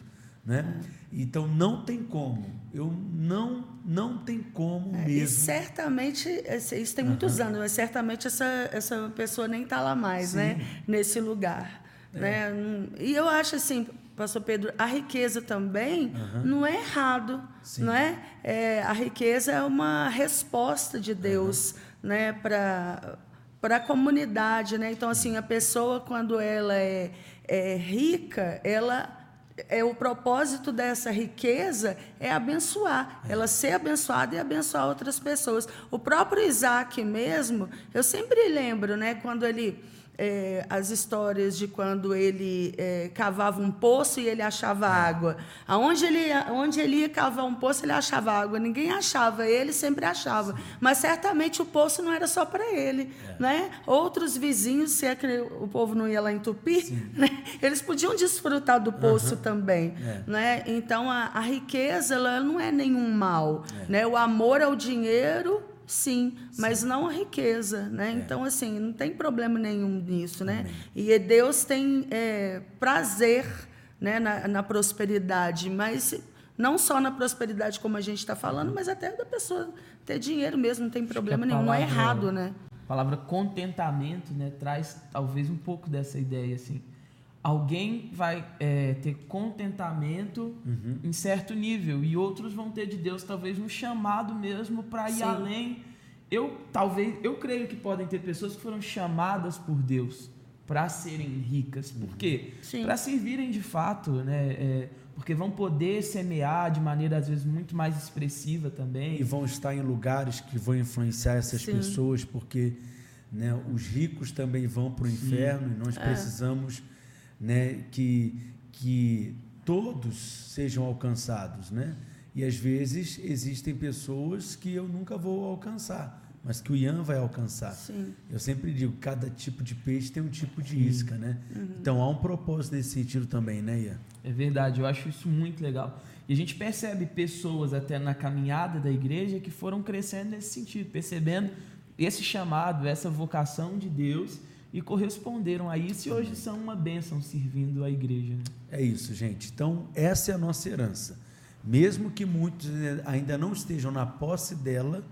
né? 0.45 0.81
Então 1.11 1.47
não 1.47 1.85
tem 1.85 2.03
como, 2.03 2.45
eu 2.73 2.93
não 3.13 3.65
não 3.85 4.17
tem 4.17 4.39
como 4.39 4.93
é, 4.95 5.05
mesmo. 5.05 5.23
E 5.23 5.27
certamente 5.27 6.29
isso 6.73 6.95
tem 6.95 7.05
muitos 7.05 7.39
uhum. 7.39 7.47
anos, 7.47 7.59
mas 7.59 7.71
certamente 7.71 8.27
essa 8.27 8.69
essa 8.73 9.09
pessoa 9.15 9.47
nem 9.47 9.63
está 9.63 9.79
lá 9.81 9.95
mais, 9.95 10.33
né? 10.33 10.55
Sim. 10.55 10.59
né? 10.59 10.83
Nesse 10.87 11.19
lugar, 11.21 11.81
é. 12.13 12.19
né? 12.19 12.87
E 12.99 13.13
eu 13.13 13.27
acho 13.27 13.55
assim, 13.55 13.87
Pastor 14.15 14.41
Pedro, 14.41 14.73
a 14.77 14.85
riqueza 14.85 15.41
também 15.41 16.13
uhum. 16.13 16.41
não 16.43 16.65
é 16.65 16.75
errado, 16.75 17.41
Sim. 17.63 17.83
não 17.83 17.93
é? 17.93 18.19
é? 18.43 18.83
A 18.83 18.93
riqueza 18.93 19.51
é 19.51 19.61
uma 19.63 20.09
resposta 20.09 20.99
de 20.99 21.15
Deus, 21.15 21.71
uhum. 21.71 22.09
né, 22.09 22.33
para 22.33 23.17
para 23.59 23.75
a 23.75 23.79
comunidade, 23.79 24.75
né? 24.79 24.91
Então 24.91 25.07
assim, 25.07 25.37
a 25.37 25.41
pessoa 25.41 25.99
quando 25.99 26.39
ela 26.39 26.73
é, 26.73 27.11
é 27.47 27.75
rica, 27.75 28.59
ela 28.63 29.21
é 29.69 29.83
o 29.83 29.93
propósito 29.93 30.71
dessa 30.71 31.11
riqueza 31.11 31.97
é 32.19 32.31
abençoar, 32.31 33.21
é. 33.27 33.33
ela 33.33 33.47
ser 33.47 33.73
abençoada 33.73 34.35
e 34.35 34.39
abençoar 34.39 34.87
outras 34.87 35.19
pessoas. 35.19 35.67
O 35.89 35.99
próprio 35.99 36.43
Isaac 36.43 37.03
mesmo, 37.03 37.69
eu 37.93 38.03
sempre 38.03 38.49
lembro, 38.49 38.97
né, 38.97 39.15
quando 39.15 39.45
ele 39.45 39.83
é, 40.23 40.63
as 40.69 40.91
histórias 40.91 41.57
de 41.57 41.67
quando 41.67 42.13
ele 42.13 42.75
é, 42.77 43.09
cavava 43.11 43.59
um 43.59 43.71
poço 43.71 44.19
e 44.19 44.27
ele 44.27 44.43
achava 44.43 44.87
água. 44.87 45.35
Aonde 45.67 46.05
ele, 46.05 46.31
onde 46.51 46.79
ele 46.79 46.97
ia 46.97 47.09
cavar 47.09 47.43
um 47.43 47.55
poço, 47.55 47.83
ele 47.83 47.91
achava 47.91 48.31
água. 48.31 48.59
Ninguém 48.59 48.91
achava, 48.91 49.47
ele 49.47 49.73
sempre 49.73 50.05
achava. 50.05 50.53
Mas 50.79 50.99
certamente 50.99 51.59
o 51.59 51.65
poço 51.65 52.03
não 52.03 52.13
era 52.13 52.27
só 52.27 52.45
para 52.45 52.71
ele. 52.71 53.11
É. 53.27 53.41
Né? 53.41 53.71
Outros 53.87 54.37
vizinhos, 54.37 54.91
se 54.91 55.07
é 55.07 55.15
que 55.15 55.39
o 55.59 55.67
povo 55.67 55.95
não 55.95 56.07
ia 56.07 56.21
lá 56.21 56.31
entupir, 56.31 56.93
né? 57.17 57.43
eles 57.59 57.81
podiam 57.81 58.15
desfrutar 58.15 58.79
do 58.79 58.93
poço 58.93 59.33
uhum. 59.33 59.41
também. 59.41 59.95
É. 60.05 60.21
Né? 60.27 60.63
Então 60.67 61.09
a, 61.09 61.31
a 61.33 61.39
riqueza 61.39 62.13
ela 62.13 62.39
não 62.39 62.59
é 62.59 62.71
nenhum 62.71 63.09
mal. 63.09 63.65
É. 63.87 63.91
Né? 63.91 64.05
O 64.05 64.15
amor 64.15 64.61
ao 64.61 64.75
dinheiro 64.75 65.70
Sim, 65.91 66.37
mas 66.57 66.79
Sim. 66.79 66.87
não 66.87 67.05
a 67.05 67.11
riqueza, 67.11 67.89
né? 67.89 68.07
É. 68.07 68.11
Então, 68.13 68.45
assim, 68.45 68.79
não 68.79 68.93
tem 68.93 69.11
problema 69.11 69.59
nenhum 69.59 69.99
nisso, 69.99 70.45
né? 70.45 70.61
Amém. 70.61 70.73
E 70.95 71.19
Deus 71.19 71.65
tem 71.65 72.07
é, 72.09 72.61
prazer 72.79 73.45
né, 73.99 74.17
na, 74.17 74.47
na, 74.47 74.63
prosperidade, 74.63 75.69
mas 75.69 76.15
não 76.57 76.77
só 76.77 77.01
na 77.01 77.11
prosperidade 77.11 77.77
como 77.77 77.97
a 77.97 78.01
gente 78.01 78.19
está 78.19 78.37
falando, 78.37 78.73
mas 78.73 78.87
até 78.87 79.11
da 79.11 79.25
pessoa 79.25 79.73
ter 80.05 80.17
dinheiro 80.17 80.57
mesmo, 80.57 80.85
não 80.85 80.89
tem 80.89 81.05
problema 81.05 81.45
nenhum, 81.45 81.65
palavra, 81.65 81.85
não 81.85 81.85
é 81.85 81.91
errado, 81.91 82.31
né? 82.31 82.53
A 82.85 82.87
palavra 82.87 83.17
contentamento, 83.17 84.33
né, 84.33 84.49
traz 84.49 84.95
talvez 85.11 85.49
um 85.49 85.57
pouco 85.57 85.89
dessa 85.89 86.17
ideia, 86.17 86.55
assim. 86.55 86.81
Alguém 87.43 88.11
vai 88.13 88.47
é, 88.59 88.93
ter 88.95 89.15
contentamento 89.27 90.55
uhum. 90.63 90.99
em 91.03 91.11
certo 91.11 91.55
nível 91.55 92.03
e 92.03 92.15
outros 92.15 92.53
vão 92.53 92.69
ter 92.69 92.85
de 92.85 92.97
Deus 92.97 93.23
talvez 93.23 93.57
um 93.57 93.67
chamado 93.67 94.35
mesmo 94.35 94.83
para 94.83 95.09
ir 95.09 95.15
Sim. 95.15 95.23
além. 95.23 95.83
Eu 96.29 96.61
talvez 96.71 97.15
eu 97.23 97.35
creio 97.37 97.67
que 97.67 97.75
podem 97.75 98.05
ter 98.05 98.19
pessoas 98.19 98.55
que 98.55 98.61
foram 98.61 98.79
chamadas 98.79 99.57
por 99.57 99.75
Deus 99.75 100.29
para 100.67 100.87
serem 100.87 101.27
ricas. 101.39 101.91
Por 101.91 102.09
uhum. 102.09 102.15
quê? 102.17 102.53
Para 102.83 102.95
servirem 102.95 103.49
de 103.49 103.61
fato, 103.61 104.11
né? 104.11 104.53
É, 104.53 104.89
porque 105.15 105.33
vão 105.33 105.51
poder 105.51 106.01
semear 106.03 106.71
de 106.71 106.79
maneira 106.79 107.17
às 107.17 107.27
vezes 107.27 107.43
muito 107.43 107.75
mais 107.75 107.97
expressiva 108.01 108.69
também. 108.69 109.19
E 109.19 109.23
vão 109.23 109.45
estar 109.45 109.75
em 109.75 109.81
lugares 109.81 110.41
que 110.41 110.57
vão 110.57 110.75
influenciar 110.75 111.33
essas 111.33 111.61
Sim. 111.61 111.73
pessoas, 111.73 112.23
porque 112.23 112.73
né, 113.31 113.53
os 113.73 113.87
ricos 113.87 114.31
também 114.31 114.67
vão 114.67 114.91
para 114.91 115.05
o 115.05 115.07
inferno 115.07 115.73
e 115.73 115.77
nós 115.77 115.97
é. 115.97 115.99
precisamos 115.99 116.83
né, 117.41 117.85
que, 117.91 118.39
que 118.71 119.35
todos 119.65 120.15
sejam 120.53 120.85
alcançados, 120.85 121.71
né? 121.71 121.95
E 122.35 122.45
às 122.45 122.55
vezes 122.55 123.19
existem 123.21 123.75
pessoas 123.75 124.55
que 124.55 124.71
eu 124.73 124.87
nunca 124.87 125.17
vou 125.17 125.43
alcançar, 125.45 126.31
mas 126.43 126.61
que 126.61 126.71
o 126.71 126.75
Ian 126.75 127.01
vai 127.01 127.17
alcançar. 127.17 127.73
Sim. 127.73 128.13
Eu 128.29 128.39
sempre 128.39 128.71
digo, 128.71 128.93
cada 129.01 129.29
tipo 129.29 129.63
de 129.63 129.75
peixe 129.75 130.11
tem 130.11 130.23
um 130.23 130.29
tipo 130.29 130.61
de 130.61 130.77
isca, 130.77 131.17
né? 131.17 131.37
Uhum. 131.53 131.67
Então 131.81 131.99
há 131.99 132.09
um 132.09 132.15
propósito 132.15 132.75
nesse 132.75 132.91
sentido 132.91 133.25
também, 133.25 133.61
né, 133.61 133.81
Ian? 133.81 133.99
É 134.23 134.31
verdade, 134.31 134.79
eu 134.79 134.85
acho 134.85 135.09
isso 135.09 135.27
muito 135.27 135.61
legal. 135.61 136.01
E 136.29 136.33
a 136.33 136.37
gente 136.37 136.55
percebe 136.55 137.05
pessoas 137.07 137.73
até 137.73 137.99
na 137.99 138.13
caminhada 138.13 138.79
da 138.79 138.89
igreja 138.89 139.39
que 139.39 139.51
foram 139.51 139.81
crescendo 139.81 140.29
nesse 140.29 140.53
sentido, 140.53 140.89
percebendo 140.89 141.51
esse 141.97 142.23
chamado, 142.23 142.87
essa 142.87 143.09
vocação 143.09 143.77
de 143.77 143.89
Deus 143.89 144.39
e 144.73 144.81
corresponderam 144.81 145.69
a 145.69 145.77
isso 145.77 146.09
e 146.09 146.11
hoje 146.11 146.35
são 146.35 146.57
uma 146.57 146.75
bênção 146.75 147.21
servindo 147.21 147.83
a 147.83 147.89
igreja. 147.89 148.35
Né? 148.35 148.43
É 148.71 148.81
isso, 148.81 149.13
gente. 149.13 149.51
Então, 149.53 149.87
essa 149.93 150.31
é 150.31 150.35
a 150.35 150.37
nossa 150.37 150.69
herança. 150.69 151.19
Mesmo 151.63 152.09
que 152.09 152.25
muitos 152.25 152.69
ainda 153.05 153.37
não 153.37 153.53
estejam 153.53 153.91
na 153.91 154.05
posse 154.05 154.55
dela, 154.55 155.03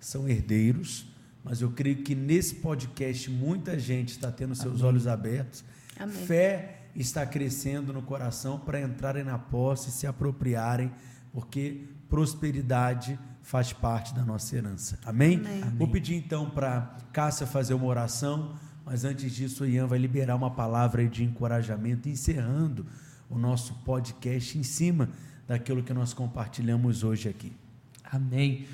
são 0.00 0.28
herdeiros, 0.28 1.06
mas 1.42 1.60
eu 1.60 1.70
creio 1.70 2.02
que 2.02 2.14
nesse 2.14 2.56
podcast 2.56 3.30
muita 3.30 3.78
gente 3.78 4.10
está 4.10 4.32
tendo 4.32 4.54
seus 4.54 4.80
Amém. 4.80 4.86
olhos 4.86 5.06
abertos. 5.06 5.64
Amém. 5.98 6.14
Fé 6.26 6.80
está 6.96 7.26
crescendo 7.26 7.92
no 7.92 8.02
coração 8.02 8.58
para 8.58 8.80
entrarem 8.80 9.24
na 9.24 9.38
posse 9.38 9.90
e 9.90 9.92
se 9.92 10.06
apropriarem, 10.06 10.90
porque 11.32 11.84
prosperidade 12.08 13.18
faz 13.42 13.72
parte 13.72 14.14
da 14.14 14.24
nossa 14.24 14.56
herança. 14.56 14.98
Amém? 15.04 15.38
Amém. 15.38 15.60
Vou 15.76 15.88
pedir 15.88 16.14
então 16.14 16.48
para 16.48 16.96
Cássia 17.12 17.46
fazer 17.46 17.74
uma 17.74 17.86
oração. 17.86 18.56
Mas 18.84 19.04
antes 19.04 19.34
disso, 19.34 19.64
o 19.64 19.66
Ian 19.66 19.86
vai 19.86 19.98
liberar 19.98 20.36
uma 20.36 20.50
palavra 20.50 21.06
de 21.06 21.24
encorajamento, 21.24 22.08
encerrando 22.08 22.86
o 23.30 23.38
nosso 23.38 23.74
podcast 23.84 24.58
em 24.58 24.62
cima 24.62 25.08
daquilo 25.48 25.82
que 25.82 25.94
nós 25.94 26.12
compartilhamos 26.12 27.02
hoje 27.02 27.28
aqui. 27.28 27.52
Amém. 28.04 28.66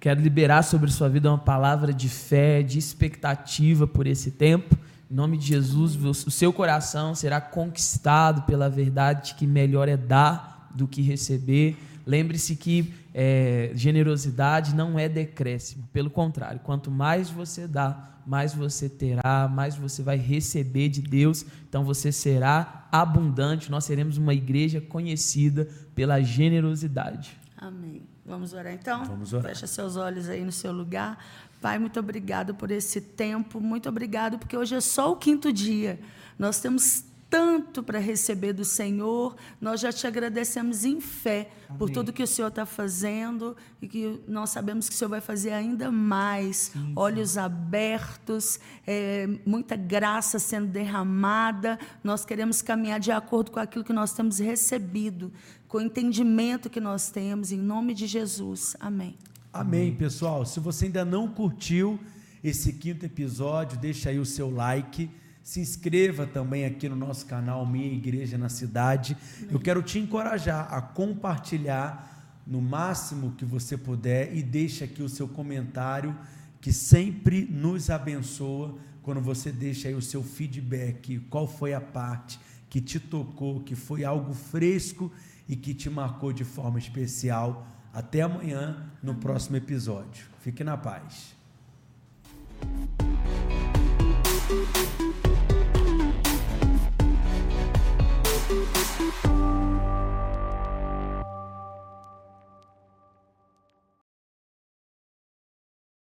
Quero 0.00 0.20
liberar 0.20 0.62
sobre 0.62 0.90
sua 0.90 1.08
vida 1.08 1.28
uma 1.28 1.38
palavra 1.38 1.92
de 1.92 2.08
fé, 2.08 2.62
de 2.62 2.78
expectativa 2.78 3.86
por 3.86 4.06
esse 4.06 4.30
tempo. 4.30 4.76
Em 5.10 5.14
nome 5.14 5.36
de 5.36 5.46
Jesus, 5.46 5.96
o 5.96 6.30
seu 6.30 6.52
coração 6.52 7.14
será 7.14 7.40
conquistado 7.40 8.42
pela 8.42 8.70
verdade 8.70 9.28
de 9.28 9.34
que 9.34 9.46
melhor 9.46 9.88
é 9.88 9.96
dar 9.96 10.70
do 10.74 10.86
que 10.86 11.02
receber. 11.02 11.76
Lembre-se 12.08 12.56
que 12.56 12.90
é, 13.12 13.70
generosidade 13.74 14.74
não 14.74 14.98
é 14.98 15.10
decréscimo, 15.10 15.86
pelo 15.92 16.08
contrário, 16.08 16.58
quanto 16.60 16.90
mais 16.90 17.28
você 17.28 17.68
dá, 17.68 18.22
mais 18.26 18.54
você 18.54 18.88
terá, 18.88 19.46
mais 19.46 19.76
você 19.76 20.02
vai 20.02 20.16
receber 20.16 20.88
de 20.88 21.02
Deus, 21.02 21.44
então 21.68 21.84
você 21.84 22.10
será 22.10 22.88
abundante. 22.90 23.70
Nós 23.70 23.84
seremos 23.84 24.16
uma 24.16 24.32
igreja 24.32 24.80
conhecida 24.80 25.68
pela 25.94 26.22
generosidade. 26.22 27.36
Amém. 27.54 28.00
Vamos 28.24 28.54
orar 28.54 28.72
então? 28.72 29.04
Vamos 29.04 29.34
orar. 29.34 29.50
Fecha 29.50 29.66
seus 29.66 29.96
olhos 29.96 30.30
aí 30.30 30.42
no 30.42 30.52
seu 30.52 30.72
lugar. 30.72 31.22
Pai, 31.60 31.78
muito 31.78 32.00
obrigado 32.00 32.54
por 32.54 32.70
esse 32.70 33.02
tempo, 33.02 33.60
muito 33.60 33.86
obrigado 33.86 34.38
porque 34.38 34.56
hoje 34.56 34.76
é 34.76 34.80
só 34.80 35.12
o 35.12 35.16
quinto 35.16 35.52
dia. 35.52 36.00
Nós 36.38 36.58
temos 36.58 37.04
tanto 37.30 37.82
para 37.82 37.98
receber 37.98 38.52
do 38.52 38.64
Senhor. 38.64 39.36
Nós 39.60 39.80
já 39.80 39.92
te 39.92 40.06
agradecemos 40.06 40.84
em 40.84 41.00
fé 41.00 41.50
Amém. 41.68 41.78
por 41.78 41.90
tudo 41.90 42.12
que 42.12 42.22
o 42.22 42.26
Senhor 42.26 42.48
está 42.48 42.64
fazendo 42.64 43.56
e 43.82 43.88
que 43.88 44.20
nós 44.26 44.50
sabemos 44.50 44.88
que 44.88 44.94
o 44.94 44.98
Senhor 44.98 45.10
vai 45.10 45.20
fazer 45.20 45.50
ainda 45.52 45.90
mais. 45.90 46.70
Sim, 46.72 46.92
Olhos 46.96 47.36
abertos, 47.36 48.58
é, 48.86 49.28
muita 49.44 49.76
graça 49.76 50.38
sendo 50.38 50.68
derramada. 50.68 51.78
Nós 52.02 52.24
queremos 52.24 52.62
caminhar 52.62 52.98
de 52.98 53.12
acordo 53.12 53.50
com 53.50 53.60
aquilo 53.60 53.84
que 53.84 53.92
nós 53.92 54.12
temos 54.12 54.38
recebido, 54.38 55.30
com 55.66 55.78
o 55.78 55.82
entendimento 55.82 56.70
que 56.70 56.80
nós 56.80 57.10
temos, 57.10 57.52
em 57.52 57.58
nome 57.58 57.92
de 57.92 58.06
Jesus. 58.06 58.74
Amém. 58.80 59.16
Amém, 59.52 59.94
pessoal. 59.94 60.46
Se 60.46 60.60
você 60.60 60.86
ainda 60.86 61.04
não 61.04 61.28
curtiu 61.28 61.98
esse 62.42 62.72
quinto 62.72 63.04
episódio, 63.04 63.78
deixa 63.78 64.08
aí 64.10 64.18
o 64.18 64.24
seu 64.24 64.50
like 64.50 65.10
se 65.48 65.60
inscreva 65.60 66.26
também 66.26 66.66
aqui 66.66 66.90
no 66.90 66.94
nosso 66.94 67.24
canal 67.24 67.64
Minha 67.64 67.90
Igreja 67.90 68.36
na 68.36 68.50
Cidade. 68.50 69.16
Eu 69.50 69.58
quero 69.58 69.82
te 69.82 69.98
encorajar 69.98 70.70
a 70.70 70.82
compartilhar 70.82 72.42
no 72.46 72.60
máximo 72.60 73.32
que 73.32 73.46
você 73.46 73.74
puder 73.74 74.36
e 74.36 74.42
deixe 74.42 74.84
aqui 74.84 75.02
o 75.02 75.08
seu 75.08 75.26
comentário 75.26 76.14
que 76.60 76.70
sempre 76.70 77.46
nos 77.50 77.88
abençoa 77.88 78.76
quando 79.00 79.22
você 79.22 79.50
deixa 79.50 79.88
aí 79.88 79.94
o 79.94 80.02
seu 80.02 80.22
feedback, 80.22 81.18
qual 81.30 81.48
foi 81.48 81.72
a 81.72 81.80
parte 81.80 82.38
que 82.68 82.78
te 82.78 83.00
tocou, 83.00 83.60
que 83.60 83.74
foi 83.74 84.04
algo 84.04 84.34
fresco 84.34 85.10
e 85.48 85.56
que 85.56 85.72
te 85.72 85.88
marcou 85.88 86.30
de 86.30 86.44
forma 86.44 86.78
especial. 86.78 87.66
Até 87.90 88.20
amanhã 88.20 88.92
no 89.02 89.14
próximo 89.14 89.56
episódio. 89.56 90.26
Fique 90.42 90.62
na 90.62 90.76
paz. 90.76 91.34